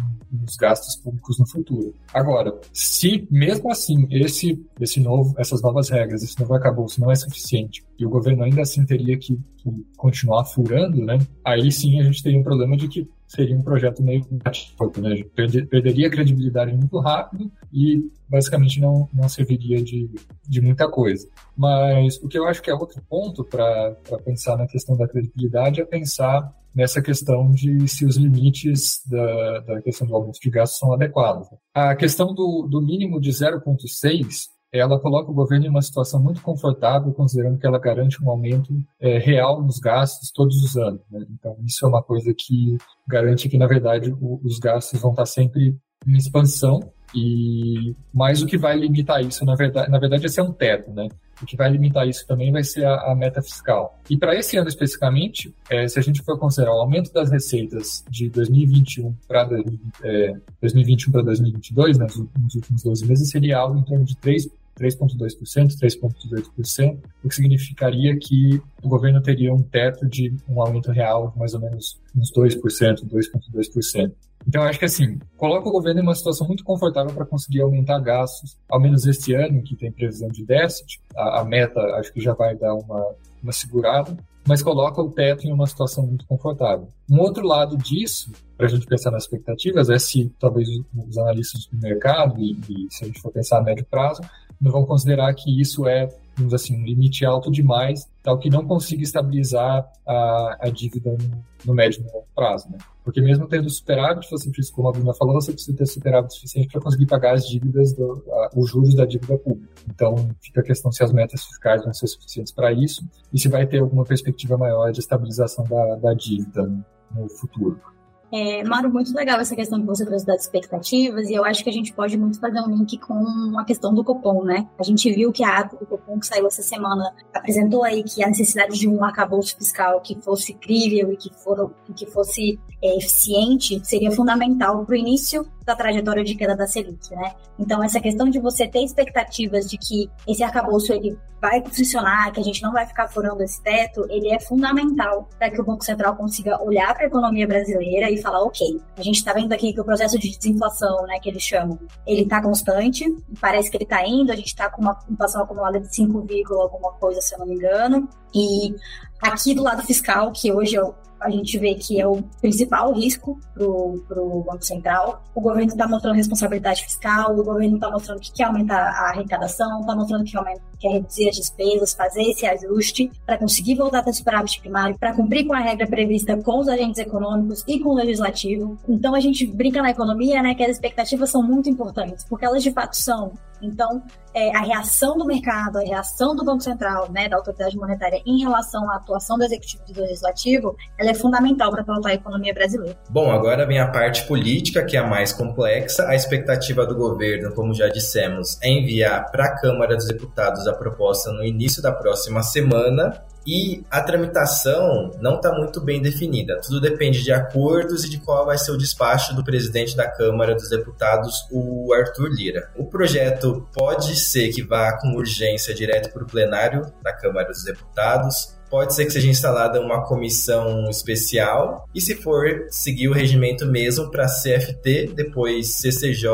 os 0.47 0.57
gastos 0.57 0.97
públicos 0.97 1.39
no 1.39 1.47
futuro. 1.47 1.93
Agora, 2.15 2.59
se 2.73 3.29
mesmo 3.31 3.71
assim 3.71 4.07
esse, 4.11 4.65
esse 4.81 4.99
novo, 4.99 5.35
essas 5.37 5.61
novas 5.61 5.91
regras, 5.91 6.23
esse 6.23 6.41
novo 6.41 6.55
arcabouço 6.55 6.99
não 6.99 7.11
é 7.11 7.15
suficiente 7.15 7.87
e 7.99 8.07
o 8.07 8.11
governo 8.11 8.45
ainda 8.45 8.63
assim 8.63 8.87
teria 8.87 9.19
que, 9.19 9.39
continuar 9.97 10.45
furando, 10.45 11.05
né? 11.05 11.19
Aí 11.45 11.71
sim 11.73 12.01
a 12.01 12.05
gente 12.05 12.23
teria 12.23 12.39
um 12.39 12.45
problema 12.45 12.77
de 12.77 12.89
que 12.89 13.09
seria 13.27 13.57
um 13.57 13.63
projeto 13.63 14.03
meio 14.03 14.25
né? 14.31 15.25
perderia 15.69 16.09
credibilidade 16.09 16.73
muito 16.73 16.99
rápido 16.99 17.51
e 17.71 18.11
basicamente 18.29 18.81
não, 18.81 19.09
não 19.13 19.29
serviria 19.29 19.83
de, 19.83 20.09
de 20.49 20.61
muita 20.61 20.89
coisa. 20.89 21.29
Mas 21.57 22.17
o 22.23 22.29
que 22.29 22.39
eu 22.39 22.47
acho 22.47 22.63
que 22.63 22.71
é 22.71 22.75
outro 22.75 23.03
ponto 23.09 23.45
para 23.45 23.95
pensar 24.25 24.57
na 24.57 24.67
questão 24.67 24.97
da 24.97 25.07
credibilidade 25.07 25.81
é 25.81 25.85
pensar 25.85 26.51
nessa 26.75 27.03
questão 27.03 27.51
de 27.51 27.89
se 27.89 28.07
os 28.07 28.17
limites 28.17 29.03
da, 29.07 29.61
da 29.61 29.83
questão 29.83 30.07
do 30.07 30.15
aumento 30.15 30.39
de 30.41 30.49
gastos 30.49 30.79
são 30.79 30.93
adequados. 30.93 31.49
A 31.75 31.95
questão 31.97 32.33
do, 32.33 32.67
do 32.71 32.81
mínimo 32.81 33.21
de 33.21 33.31
0,6 33.31 34.47
ela 34.73 35.01
coloca 35.01 35.31
o 35.31 35.35
governo 35.35 35.67
em 35.67 35.71
uma 35.71 35.83
situação 35.83 36.23
muito 36.23 36.43
confortável, 36.43 37.13
considerando 37.13 37.59
que 37.59 37.67
ela 37.67 37.79
garante 37.79 38.23
um 38.23 38.31
aumento 38.31 38.73
é, 39.01 39.19
real 39.19 39.63
nos 39.63 39.79
gastos 39.79 40.31
todos 40.31 40.63
os 40.63 40.77
anos. 40.77 41.01
Né? 41.11 41.25
Então, 41.31 41.57
isso 41.65 41.85
é 41.85 41.89
uma 41.89 42.03
coisa 42.03 42.35
que 42.37 42.77
garante 43.07 43.49
que, 43.49 43.57
na 43.57 43.67
verdade, 43.67 44.15
o, 44.21 44.41
os 44.45 44.59
gastos 44.59 45.01
vão 45.01 45.13
estar 45.13 45.27
sempre 45.27 45.77
em 46.07 46.17
expansão 46.17 46.81
e 47.15 47.95
mais 48.13 48.43
o 48.43 48.47
que 48.47 48.59
vai 48.59 48.77
limitar 48.77 49.25
isso, 49.25 49.45
na 49.45 49.55
verdade, 49.55 49.91
na 49.91 49.99
verdade, 49.99 50.27
esse 50.27 50.39
é 50.39 50.43
um 50.43 50.53
teto, 50.53 50.91
né? 50.93 51.09
O 51.41 51.47
que 51.47 51.57
vai 51.57 51.71
limitar 51.71 52.07
isso 52.07 52.27
também 52.27 52.53
vai 52.53 52.65
ser 52.65 52.85
a, 52.85 53.13
a 53.13 53.15
meta 53.15 53.41
fiscal. 53.41 53.99
E 54.11 54.17
para 54.17 54.35
esse 54.37 54.57
ano 54.57 54.69
especificamente, 54.69 55.55
é, 55.71 55.87
se 55.89 55.99
a 55.99 56.03
gente 56.03 56.23
for 56.23 56.39
considerar 56.39 56.75
o 56.75 56.81
aumento 56.81 57.13
das 57.13 57.31
receitas 57.31 58.05
de 58.11 58.29
2021 58.29 59.15
para 59.27 59.49
é, 60.03 60.35
2021 60.61 61.13
para 61.13 61.23
2022, 61.23 61.99
né, 61.99 62.07
nos 62.39 62.55
últimos 62.55 62.83
12 62.83 63.07
meses, 63.07 63.31
seria 63.31 63.59
algo 63.59 63.79
em 63.79 63.85
torno 63.85 64.05
de 64.05 64.17
3 64.17 64.49
3,2%, 64.79 65.79
3,18%, 65.81 66.99
o 67.25 67.29
que 67.29 67.35
significaria 67.35 68.17
que 68.19 68.61
o 68.83 68.89
governo 68.89 69.21
teria 69.21 69.53
um 69.53 69.63
teto 69.63 70.07
de 70.07 70.35
um 70.49 70.61
aumento 70.61 70.91
real 70.91 71.31
de 71.31 71.39
mais 71.39 71.55
ou 71.55 71.61
menos 71.61 72.01
uns 72.17 72.33
2%, 72.33 73.05
2,2%. 73.07 74.13
Então, 74.47 74.63
acho 74.63 74.79
que 74.79 74.85
assim, 74.85 75.19
coloca 75.37 75.69
o 75.69 75.73
governo 75.73 76.01
em 76.01 76.03
uma 76.03 76.15
situação 76.15 76.47
muito 76.47 76.65
confortável 76.65 77.13
para 77.13 77.27
conseguir 77.27 77.61
aumentar 77.61 77.99
gastos, 77.99 78.57
ao 78.71 78.81
menos 78.81 79.07
este 79.07 79.35
ano, 79.35 79.63
que 79.63 79.77
tem 79.77 79.93
previsão 79.93 80.29
de 80.29 80.45
déficit. 80.45 81.01
A, 81.17 81.41
a 81.41 81.45
meta, 81.45 81.81
acho 81.97 82.13
que 82.13 82.21
já 82.21 82.33
vai 82.33 82.57
dar 82.57 82.75
uma, 82.75 83.15
uma 83.43 83.53
segurada, 83.53 84.17
mas 84.47 84.63
coloca 84.63 85.03
o 85.03 85.11
teto 85.11 85.47
em 85.47 85.53
uma 85.53 85.67
situação 85.67 86.07
muito 86.07 86.25
confortável. 86.27 86.89
Um 87.11 87.21
outro 87.21 87.47
lado 87.47 87.77
disso, 87.77 88.33
para 88.57 88.67
a 88.67 88.69
gente 88.71 88.87
pensar 88.87 89.11
nas 89.11 89.25
expectativas, 89.25 89.91
é 89.91 89.99
se 89.99 90.33
talvez 90.39 90.67
os 91.07 91.19
analistas 91.19 91.67
do 91.67 91.79
mercado, 91.79 92.41
e, 92.41 92.53
e 92.53 92.87
se 92.91 93.05
a 93.05 93.07
gente 93.07 93.21
for 93.21 93.31
pensar 93.31 93.59
a 93.59 93.63
médio 93.63 93.85
prazo, 93.91 94.23
não 94.61 94.73
vão 94.73 94.85
considerar 94.85 95.33
que 95.35 95.61
isso 95.61 95.87
é, 95.87 96.09
vamos 96.37 96.55
assim, 96.55 96.77
um 96.77 96.85
limite 96.85 97.25
alto 97.25 97.51
demais, 97.51 98.09
tal 98.23 98.39
que 98.39 98.51
não 98.51 98.67
consiga 98.67 99.03
estabilizar 99.03 99.89
a, 100.07 100.57
a 100.61 100.71
dívida 100.71 101.13
no, 101.13 101.45
no 101.65 101.75
médio 101.75 102.01
e 102.01 102.05
longo 102.05 102.27
prazo, 102.35 102.69
né? 102.71 102.79
Porque 103.05 103.21
mesmo 103.23 103.49
tendo 103.49 103.71
superávit, 103.71 104.29
você 104.31 104.51
precisa, 104.51 104.75
como 104.75 104.89
a 104.89 104.93
Bruna 104.93 105.15
falou, 105.15 105.35
você 105.35 105.53
precisa 105.53 105.77
ter 105.77 105.87
superávit 105.87 106.35
suficiente 106.35 106.69
para 106.69 106.81
conseguir 106.81 107.07
pagar 107.07 107.35
as 107.35 107.49
dívidas, 107.49 107.95
do, 107.95 108.23
a, 108.31 108.51
os 108.55 108.71
juros 108.71 108.95
da 108.95 109.07
dívida 109.07 109.39
pública. 109.39 109.73
Então, 109.89 110.29
fica 110.43 110.61
a 110.61 110.65
questão 110.65 110.93
se 110.93 111.03
as 111.03 111.11
metas 111.11 111.45
fiscais 111.45 111.83
vão 111.83 111.95
ser 111.95 112.07
suficientes 112.07 112.53
para 112.53 112.71
isso 112.71 113.03
e 113.33 113.39
se 113.39 113.49
vai 113.49 113.67
ter 113.67 113.79
alguma 113.79 114.05
perspectiva 114.05 114.59
maior 114.59 114.93
de 114.93 115.01
estabilização 115.01 115.65
da, 115.65 115.97
da 115.97 116.13
dívida 116.13 116.71
no 117.15 117.29
futuro. 117.31 117.81
É, 118.31 118.63
Mauro, 118.63 118.93
muito 118.93 119.15
legal 119.15 119.41
essa 119.41 119.57
questão 119.57 119.81
que 119.81 119.87
você 119.87 120.05
trouxe 120.05 120.27
das 120.27 120.43
expectativas, 120.43 121.31
e 121.31 121.35
eu 121.35 121.45
acho 121.45 121.65
que 121.65 121.71
a 121.71 121.73
gente 121.73 121.93
pode 121.95 122.17
muito 122.19 122.39
fazer 122.39 122.61
um 122.61 122.69
link 122.69 122.99
com 122.99 123.59
a 123.59 123.65
questão 123.65 123.95
do 123.95 124.05
Copom, 124.05 124.45
né? 124.45 124.69
A 124.79 124.83
gente 124.83 125.11
viu 125.11 125.33
que 125.33 125.43
a 125.43 125.59
ata 125.59 125.77
do 125.77 125.87
Copom 125.87 126.19
que 126.19 126.27
saiu 126.27 126.47
essa 126.47 126.63
semana 126.63 127.15
apresentou 127.33 127.85
aí 127.85 128.03
que 128.03 128.23
a 128.23 128.29
necessidade 128.29 128.79
de 128.79 128.87
um 128.87 129.03
arcabouço 129.03 129.57
fiscal 129.57 130.01
que 130.03 130.21
fosse 130.21 130.53
crível 130.53 131.13
e 131.13 131.17
que, 131.17 131.33
for, 131.33 131.73
que 131.97 132.07
fosse 132.07 132.61
é, 132.83 132.99
eficiente 132.99 133.81
seria 133.83 134.11
fundamental 134.11 134.85
para 134.85 134.93
o 134.93 134.97
início 134.97 135.47
da 135.65 135.75
trajetória 135.75 136.23
de 136.23 136.35
queda 136.35 136.55
da 136.55 136.67
Selic, 136.67 137.11
né? 137.15 137.33
Então, 137.59 137.83
essa 137.83 138.01
questão 138.01 138.29
de 138.29 138.39
você 138.39 138.67
ter 138.69 138.85
expectativas 138.85 139.69
de 139.69 139.79
que 139.79 140.11
esse 140.27 140.43
arcabouço 140.43 140.93
ele 140.93 141.17
vai 141.41 141.63
funcionar, 141.63 142.33
que 142.33 142.41
a 142.41 142.43
gente 142.43 142.63
não 142.63 142.73
vai 142.73 142.87
ficar 142.87 143.09
furando 143.09 143.43
esse 143.43 143.63
teto, 143.63 144.05
ele 144.11 144.33
é 144.33 144.41
fundamental 144.41 145.29
para 145.39 145.51
que 145.51 145.61
o 145.61 145.65
Banco 145.65 145.85
Central 145.85 146.17
consiga 146.17 146.63
olhar 146.63 146.93
para 146.95 147.05
a 147.05 147.07
economia 147.07 147.47
brasileira 147.47 148.11
e 148.11 148.21
falar, 148.21 148.43
ok, 148.43 148.81
a 148.97 149.03
gente 149.03 149.17
está 149.17 149.33
vendo 149.33 149.53
aqui 149.53 149.73
que 149.73 149.81
o 149.81 149.85
processo 149.85 150.19
de 150.19 150.37
desinflação, 150.37 151.07
né, 151.07 151.19
que 151.21 151.29
eles 151.29 151.43
chamam, 151.43 151.79
ele 152.07 152.23
está 152.23 152.43
constante, 152.43 153.05
parece 153.41 153.71
que 153.71 153.77
ele 153.77 153.85
está 153.85 154.07
indo, 154.07 154.33
a 154.33 154.37
gente 154.37 154.49
está 154.49 154.69
com 154.69 154.83
uma 154.83 154.99
inflação 155.09 155.43
acumulada 155.43 155.81
de 155.81 155.95
5, 155.95 156.27
alguma 156.55 156.93
coisa, 156.93 157.21
se 157.21 157.35
eu 157.35 157.39
não 157.39 157.47
me 157.47 157.55
engano, 157.55 158.09
e 158.35 158.75
aqui 159.21 159.55
do 159.55 159.63
lado 159.63 159.83
fiscal, 159.83 160.33
que 160.33 160.53
hoje 160.53 160.77
é 160.77 160.83
a 161.21 161.31
gente 161.31 161.59
vê 161.59 161.75
que 161.75 162.01
é 162.01 162.07
o 162.07 162.23
principal 162.41 162.93
risco 162.93 163.39
para 163.55 163.65
o 163.67 164.45
Banco 164.47 164.65
Central. 164.65 165.23
O 165.35 165.41
governo 165.41 165.73
está 165.73 165.89
mostrando 165.89 166.15
responsabilidade 166.15 166.83
fiscal, 166.83 167.37
o 167.37 167.45
governo 167.45 167.75
está 167.75 167.91
mostrando 167.91 168.21
que 168.21 168.33
quer 168.33 168.45
aumentar 168.45 168.79
a 168.79 169.11
arrecadação, 169.11 169.81
está 169.81 169.95
mostrando 169.97 170.25
que 170.25 170.37
aumenta, 170.37 170.63
quer 170.79 170.93
reduzir 170.93 171.29
as 171.29 171.37
despesas, 171.37 171.93
fazer 171.93 172.23
esse 172.23 172.47
ajuste 172.47 173.11
para 173.27 173.37
conseguir 173.37 173.75
voltar 173.75 173.99
a 173.99 174.03
ter 174.05 174.13
superávit 174.13 174.61
primário, 174.61 174.97
para 174.99 175.13
cumprir 175.13 175.47
com 175.47 175.55
a 175.55 175.61
regra 175.61 175.87
prevista 175.87 176.37
com 176.37 176.61
os 176.61 176.69
agentes 176.69 176.99
econômicos 176.99 177.65
e 177.67 177.81
com 177.81 177.91
o 177.91 177.95
legislativo. 177.95 178.79
Então 178.89 179.15
a 179.15 179.21
gente 179.21 179.47
brinca 179.47 179.83
na 179.83 179.91
economia, 179.91 180.43
né, 180.43 180.55
que 180.55 180.63
as 180.63 180.71
expectativas 180.71 181.31
são 181.31 181.43
muito 181.43 181.69
importantes, 181.69 182.25
porque 182.25 182.45
elas 182.45 182.63
de 182.63 182.71
fato 182.73 182.95
são. 182.95 183.33
Então, 183.61 184.03
é, 184.35 184.57
a 184.57 184.61
reação 184.61 185.17
do 185.17 185.25
mercado, 185.25 185.79
a 185.79 185.83
reação 185.83 186.35
do 186.35 186.45
Banco 186.45 186.63
Central, 186.63 187.11
né, 187.11 187.29
da 187.29 187.37
autoridade 187.37 187.77
monetária 187.77 188.21
em 188.27 188.41
relação 188.41 188.89
à 188.91 188.97
atuação 188.97 189.37
do 189.37 189.45
executivo 189.45 189.83
e 189.89 189.93
do 189.93 190.01
legislativo, 190.03 190.77
ela 190.99 191.11
é 191.11 191.15
fundamental 191.15 191.71
para 191.71 191.85
pautar 191.85 192.13
a 192.13 192.15
economia 192.15 192.55
brasileira. 192.55 192.97
Bom, 193.11 193.31
agora 193.31 193.67
vem 193.67 193.81
a 193.81 193.89
parte 193.89 194.27
política, 194.27 194.85
que 194.85 194.97
é 194.97 195.01
a 195.01 195.07
mais 195.07 195.33
complexa. 195.33 196.07
A 196.09 196.15
expectativa 196.15 196.87
do 196.87 196.95
governo, 196.95 197.53
como 197.55 197.75
já 197.75 197.89
dissemos, 197.89 198.59
é 198.63 198.69
enviar 198.69 199.31
para 199.31 199.47
a 199.47 199.61
Câmara 199.61 199.97
dos 199.97 200.07
Deputados 200.07 200.67
a 200.67 200.75
proposta 200.75 201.33
no 201.33 201.45
início 201.45 201.83
da 201.83 201.93
próxima 201.93 202.43
semana. 202.43 203.13
E 203.51 203.83
a 203.91 204.03
tramitação 204.03 205.11
não 205.23 205.37
está 205.37 205.51
muito 205.51 205.81
bem 205.81 206.03
definida. 206.03 206.61
Tudo 206.61 206.83
depende 206.83 207.25
de 207.25 207.33
acordos 207.33 208.05
e 208.05 208.11
de 208.11 208.19
qual 208.19 208.45
vai 208.45 208.59
ser 208.59 208.73
o 208.73 208.77
despacho 208.77 209.35
do 209.35 209.43
presidente 209.43 209.97
da 209.97 210.07
Câmara 210.07 210.55
dos 210.55 210.69
Deputados, 210.69 211.47
o 211.51 211.91
Arthur 211.95 212.29
Lira. 212.29 212.71
O 212.77 212.85
projeto 212.85 213.67
pode 213.73 214.15
ser 214.17 214.51
que 214.51 214.63
vá 214.63 214.99
com 215.01 215.15
urgência 215.15 215.75
direto 215.75 216.13
para 216.13 216.25
o 216.25 216.27
plenário 216.27 216.93
da 217.03 217.11
Câmara 217.11 217.49
dos 217.49 217.65
Deputados, 217.65 218.58
pode 218.71 218.95
ser 218.95 219.07
que 219.07 219.13
seja 219.13 219.29
instalada 219.29 219.81
uma 219.81 220.05
comissão 220.05 220.89
especial 220.91 221.87
e 221.95 222.01
se 222.01 222.15
for 222.15 222.67
seguir 222.71 223.09
o 223.09 223.13
regimento 223.13 223.67
mesmo 223.67 224.11
para 224.11 224.27
CFT, 224.27 225.13
depois 225.15 225.75
CCJ, 225.75 226.31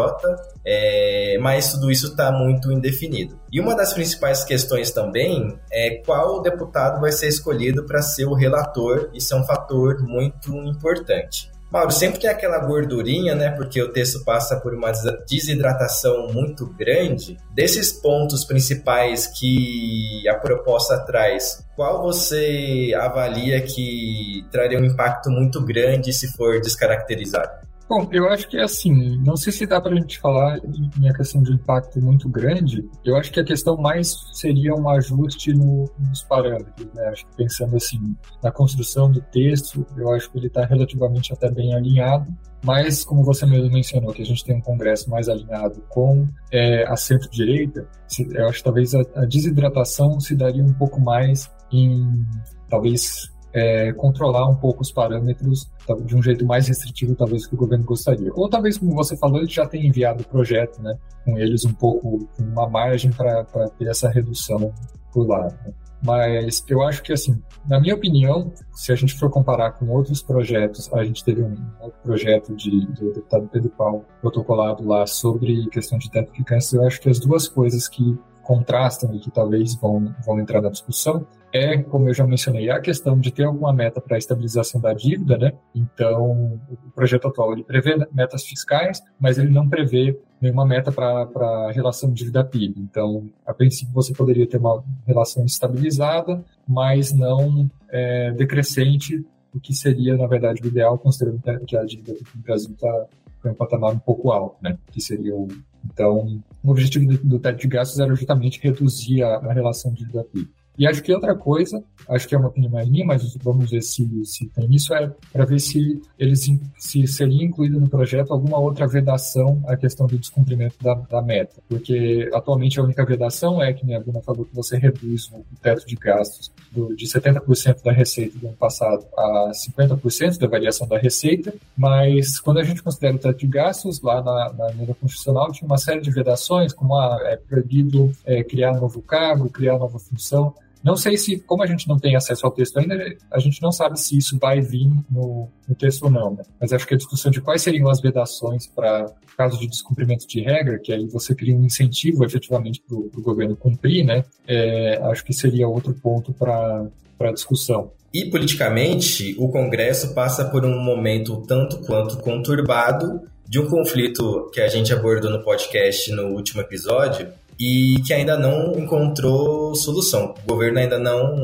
é, 0.65 1.39
mas 1.41 1.73
tudo 1.73 1.91
isso 1.91 2.09
está 2.09 2.33
muito 2.33 2.73
indefinido. 2.73 3.39
E 3.53 3.61
uma 3.61 3.75
das 3.75 3.93
principais 3.93 4.45
questões 4.45 4.91
também 4.91 5.57
é 5.71 6.03
qual 6.05 6.43
deputado 6.43 7.01
vai 7.01 7.13
ser 7.13 7.29
escolhido 7.29 7.85
para 7.85 8.03
ser 8.03 8.27
o 8.27 8.35
relator, 8.35 9.11
isso 9.15 9.35
é 9.35 9.37
um 9.37 9.45
fator 9.45 10.03
muito 10.03 10.55
importante. 10.65 11.54
Mauro, 11.75 11.91
sempre 11.91 12.21
tem 12.21 12.31
aquela 12.31 12.61
gordurinha, 12.61 13.35
né? 13.35 13.51
Porque 13.51 13.83
o 13.83 13.93
texto 13.93 14.25
passa 14.25 14.61
por 14.61 14.73
uma 14.73 14.93
desidratação 15.29 16.29
muito 16.33 16.67
grande. 16.67 17.37
Desses 17.53 17.93
pontos 17.93 18.45
principais 18.45 19.27
que 19.27 20.23
a 20.29 20.37
proposta 20.37 20.97
traz, 21.05 21.67
qual 21.75 22.01
você 22.01 22.93
avalia 22.97 23.61
que 23.61 24.47
traria 24.53 24.79
um 24.79 24.85
impacto 24.85 25.29
muito 25.29 25.61
grande 25.65 26.13
se 26.13 26.29
for 26.37 26.61
descaracterizado? 26.61 27.64
Bom, 27.87 28.09
eu 28.11 28.29
acho 28.31 28.49
que 28.49 28.57
é 28.57 28.63
assim, 28.63 29.19
não 29.19 29.37
sei 29.37 29.53
se 29.53 29.67
dá 29.67 29.79
para 29.79 29.93
a 29.93 29.95
gente 29.95 30.19
falar 30.19 30.59
em 30.99 31.09
a 31.09 31.13
questão 31.13 31.43
de 31.43 31.53
impacto 31.53 32.01
muito 32.01 32.29
grande, 32.31 32.89
eu 33.05 33.15
acho 33.17 33.31
que 33.31 33.39
a 33.39 33.45
questão 33.45 33.77
mais 33.77 34.17
seria 34.33 34.75
um 34.75 34.89
ajuste 34.89 35.53
no, 35.53 35.85
nos 35.99 36.23
parâmetros, 36.23 36.89
né? 36.95 37.09
Acho 37.09 37.27
que 37.27 37.37
pensando 37.37 37.77
assim, 37.77 38.17
na 38.43 38.51
construção 38.51 39.11
do 39.11 39.21
texto, 39.21 39.87
eu 39.99 40.11
acho 40.13 40.31
que 40.31 40.39
ele 40.39 40.47
está 40.47 40.65
relativamente 40.65 41.33
até 41.33 41.51
bem 41.51 41.75
alinhado, 41.75 42.35
mas 42.65 43.05
como 43.05 43.23
você 43.23 43.45
mesmo 43.45 43.71
mencionou, 43.71 44.15
que 44.15 44.23
a 44.23 44.27
gente 44.27 44.43
tem 44.43 44.57
um 44.57 44.63
Congresso 44.63 45.11
mais 45.11 45.29
alinhado 45.29 45.83
com 45.91 46.27
é, 46.51 46.87
a 46.87 46.97
centro-direita, 46.97 47.87
eu 48.31 48.49
acho 48.49 48.59
que 48.59 48.65
talvez 48.65 48.95
a, 48.95 49.03
a 49.15 49.27
desidratação 49.27 50.19
se 50.19 50.35
daria 50.35 50.65
um 50.65 50.73
pouco 50.73 50.99
mais 50.99 51.51
em 51.71 52.25
talvez 52.71 53.34
é, 53.55 53.93
controlar 53.93 54.49
um 54.49 54.57
pouco 54.57 54.83
os 54.83 54.91
parâmetros 54.91 55.71
de 56.05 56.17
um 56.17 56.23
jeito 56.23 56.45
mais 56.45 56.67
restritivo, 56.67 57.15
talvez, 57.15 57.47
que 57.47 57.55
o 57.55 57.57
governo 57.57 57.85
gostaria. 57.85 58.33
Ou 58.35 58.49
talvez, 58.49 58.77
como 58.77 58.93
você 58.95 59.17
falou, 59.17 59.39
ele 59.39 59.49
já 59.49 59.65
tenha 59.65 59.87
enviado 59.87 60.23
o 60.23 60.27
projeto, 60.27 60.83
né, 60.83 60.99
com 61.25 61.39
eles 61.39 61.65
um 61.65 61.73
pouco, 61.73 62.29
uma 62.39 62.69
margem 62.69 63.13
para 63.13 63.45
ter 63.79 63.87
essa 63.87 64.11
redução 64.11 64.75
por 65.13 65.29
lá. 65.29 65.45
Né. 65.45 65.73
Mas 66.05 66.63
eu 66.69 66.83
acho 66.83 67.03
que, 67.03 67.13
assim, 67.13 67.41
na 67.67 67.81
minha 67.81 67.95
opinião, 67.95 68.53
se 68.73 68.93
a 68.93 68.97
gente 68.97 69.15
for 69.15 69.31
comparar 69.31 69.71
com 69.73 69.89
outros 69.89 70.21
projetos, 70.21 70.93
a 70.93 71.05
gente 71.05 71.25
teve 71.25 71.43
um 71.43 71.57
outro 71.81 71.99
projeto 72.03 72.55
de, 72.55 72.87
do 72.89 73.13
deputado 73.13 73.49
Pedro 73.51 73.71
Paulo 73.71 74.05
protocolado 74.21 74.87
lá 74.87 75.07
sobre 75.07 75.67
questão 75.71 75.97
de 75.97 76.11
teto 76.11 76.33
de 76.33 76.45
câncer, 76.45 76.77
eu 76.77 76.87
acho 76.87 77.01
que 77.01 77.09
as 77.09 77.19
duas 77.19 77.49
coisas 77.49 77.89
que 77.89 78.19
contrastam 78.43 79.15
e 79.15 79.19
que 79.19 79.31
talvez 79.31 79.75
vão, 79.77 80.15
vão 80.27 80.39
entrar 80.39 80.61
na 80.61 80.69
discussão 80.69 81.27
é, 81.55 81.81
como 81.85 82.09
eu 82.09 82.15
já 82.15 82.27
mencionei, 82.27 82.69
a 82.69 82.81
questão 82.81 83.17
de 83.17 83.31
ter 83.31 83.45
alguma 83.45 83.73
meta 83.73 84.01
para 84.01 84.17
a 84.17 84.19
estabilização 84.19 84.81
da 84.81 84.93
dívida, 84.93 85.39
né? 85.39 85.53
Então, 85.73 86.61
o 86.69 86.91
projeto 86.93 87.29
atual 87.29 87.53
ele 87.53 87.63
prevê 87.63 87.97
metas 88.13 88.45
fiscais, 88.45 89.01
mas 89.21 89.39
ele 89.39 89.51
não 89.51 89.69
prevê 89.69 90.19
nenhuma 90.41 90.67
meta 90.67 90.91
para 90.91 91.29
a 91.31 91.71
relação 91.71 92.13
dívida-PIB. 92.13 92.81
Então, 92.81 93.31
a 93.47 93.55
princípio, 93.55 93.95
você 93.95 94.13
poderia 94.13 94.49
ter 94.49 94.57
uma 94.57 94.83
relação 95.07 95.45
estabilizada, 95.45 96.45
mas 96.67 97.13
não 97.13 97.71
é, 97.89 98.33
decrescente, 98.33 99.25
o 99.55 99.61
que 99.61 99.73
seria, 99.73 100.17
na 100.17 100.27
verdade, 100.27 100.61
o 100.61 100.67
ideal, 100.67 100.99
considerando 100.99 101.41
que 101.65 101.77
a 101.77 101.85
dívida 101.85 102.15
do 102.15 102.43
Brasil 102.43 102.73
está 102.73 103.07
em 103.47 103.51
um 103.51 103.55
patamar 103.55 103.93
um 103.93 103.99
pouco 104.01 104.33
alto, 104.33 104.57
né? 104.61 104.77
Que 104.91 105.01
seria 105.01 105.37
o. 105.37 105.47
Então, 105.85 106.43
o 106.65 106.71
objetivo 106.71 107.07
do, 107.07 107.19
do 107.19 107.39
teto 107.39 107.61
de 107.61 107.69
gastos 107.69 108.01
era 108.01 108.13
justamente 108.13 108.61
reduzir 108.61 109.23
a, 109.23 109.37
a 109.37 109.53
relação 109.53 109.93
dívida-PIB. 109.93 110.49
E 110.77 110.87
acho 110.87 111.03
que 111.03 111.13
outra 111.13 111.35
coisa, 111.35 111.83
acho 112.09 112.27
que 112.27 112.35
é 112.35 112.39
uma 112.39 112.49
opinião 112.49 112.73
minha, 112.87 113.05
mas 113.05 113.37
vamos 113.37 113.71
ver 113.71 113.83
se, 113.83 114.25
se 114.25 114.47
tem 114.49 114.75
isso, 114.75 114.93
é 114.95 115.11
para 115.33 115.45
ver 115.45 115.61
se 115.61 116.01
eles 116.19 116.51
se 116.77 117.07
seria 117.07 117.45
incluído 117.45 117.81
no 117.81 117.89
projeto 117.89 118.33
alguma 118.33 118.59
outra 118.59 118.87
vedação 118.87 119.63
à 119.67 119.77
questão 119.77 120.07
do 120.07 120.19
descumprimento 120.19 120.77
da, 120.83 120.95
da 120.95 121.23
meta. 121.23 121.63
Porque 121.69 122.29
atualmente 122.35 122.81
a 122.81 122.83
única 122.83 123.05
vedação 123.05 123.63
é, 123.63 123.73
que 123.73 123.93
a 123.95 124.01
Bruna 124.01 124.21
falou, 124.21 124.45
que 124.45 124.55
você 124.55 124.77
reduz 124.77 125.31
o 125.33 125.45
teto 125.63 125.87
de 125.87 125.95
gastos 125.95 126.53
do, 126.73 126.95
de 126.97 127.07
70% 127.07 127.83
da 127.83 127.93
receita 127.93 128.39
do 128.39 128.49
ano 128.49 128.57
passado 128.57 129.07
a 129.17 129.51
50% 129.53 130.39
da 130.39 130.49
variação 130.49 130.89
da 130.89 130.99
receita, 130.99 131.55
mas 131.77 132.41
quando 132.41 132.59
a 132.59 132.65
gente 132.65 132.83
considera 132.83 133.15
o 133.15 133.19
teto 133.19 133.39
de 133.39 133.47
gastos, 133.47 134.01
lá 134.01 134.23
na, 134.23 134.53
na 134.53 134.71
emenda 134.73 134.95
constitucional 134.95 135.53
tinha 135.53 135.67
uma 135.67 135.79
série 135.79 136.01
de 136.01 136.11
vedações, 136.11 136.73
como 136.73 136.95
a, 136.97 137.15
ah, 137.15 137.21
é 137.25 137.37
proibido 137.37 138.11
é, 138.25 138.43
criar 138.43 138.73
novo 138.75 139.01
cargo, 139.01 139.49
criar 139.49 139.79
nova 139.79 139.99
função. 139.99 140.55
Não 140.85 140.97
sei 140.97 141.17
se, 141.17 141.41
como 141.41 141.63
a 141.63 141.67
gente 141.67 141.89
não 141.89 141.99
tem 141.99 142.15
acesso 142.15 142.45
ao 142.45 142.53
texto 142.53 142.79
ainda, 142.79 142.95
a 143.33 143.39
gente 143.39 143.63
não 143.63 143.73
sabe 143.73 143.99
se 143.99 144.19
isso 144.19 144.39
vai 144.39 144.61
vir 144.61 144.91
no, 145.11 145.49
no 145.67 145.75
texto 145.75 146.03
ou 146.03 146.11
não, 146.11 146.35
né? 146.35 146.43
Mas 146.61 146.75
acho 146.75 146.87
que 146.87 146.93
a 146.93 146.97
discussão 146.97 147.31
de 147.31 147.41
quais 147.41 147.63
seriam 147.63 147.89
as 147.89 148.03
vedações 148.03 148.67
para 148.67 149.07
caso 149.35 149.59
de 149.59 149.67
descumprimento 149.67 150.27
de 150.29 150.43
regra, 150.43 150.79
que 150.79 150.93
aí 150.93 151.07
você 151.07 151.35
cria 151.35 151.57
um 151.57 151.65
incentivo 151.65 152.25
efetivamente 152.25 152.83
para 152.87 152.97
o 152.97 153.23
governo 153.23 153.57
cumprir, 153.57 154.05
né? 154.05 154.25
É, 154.47 155.01
acho 155.05 155.25
que 155.25 155.33
seria 155.33 155.67
outro 155.67 155.95
ponto 155.95 156.33
para 156.35 156.87
a 157.21 157.33
discussão. 157.33 157.91
E 158.13 158.27
politicamente, 158.27 159.35
o 159.39 159.49
Congresso 159.49 160.15
passa 160.15 160.45
por 160.45 160.65
um 160.65 160.81
momento 160.81 161.43
tanto 161.49 161.79
quanto 161.81 162.19
conturbado 162.19 163.23
de 163.49 163.59
um 163.59 163.69
conflito 163.69 164.51
que 164.53 164.61
a 164.61 164.69
gente 164.69 164.93
abordou 164.93 165.31
no 165.31 165.43
podcast 165.43 166.11
no 166.13 166.29
último 166.29 166.61
episódio, 166.61 167.29
e 167.59 168.01
que 168.07 168.13
ainda 168.13 168.37
não 168.37 168.79
encontrou 168.79 169.75
solução. 169.75 170.35
O 170.45 170.49
governo 170.49 170.79
ainda 170.79 170.99
não 170.99 171.37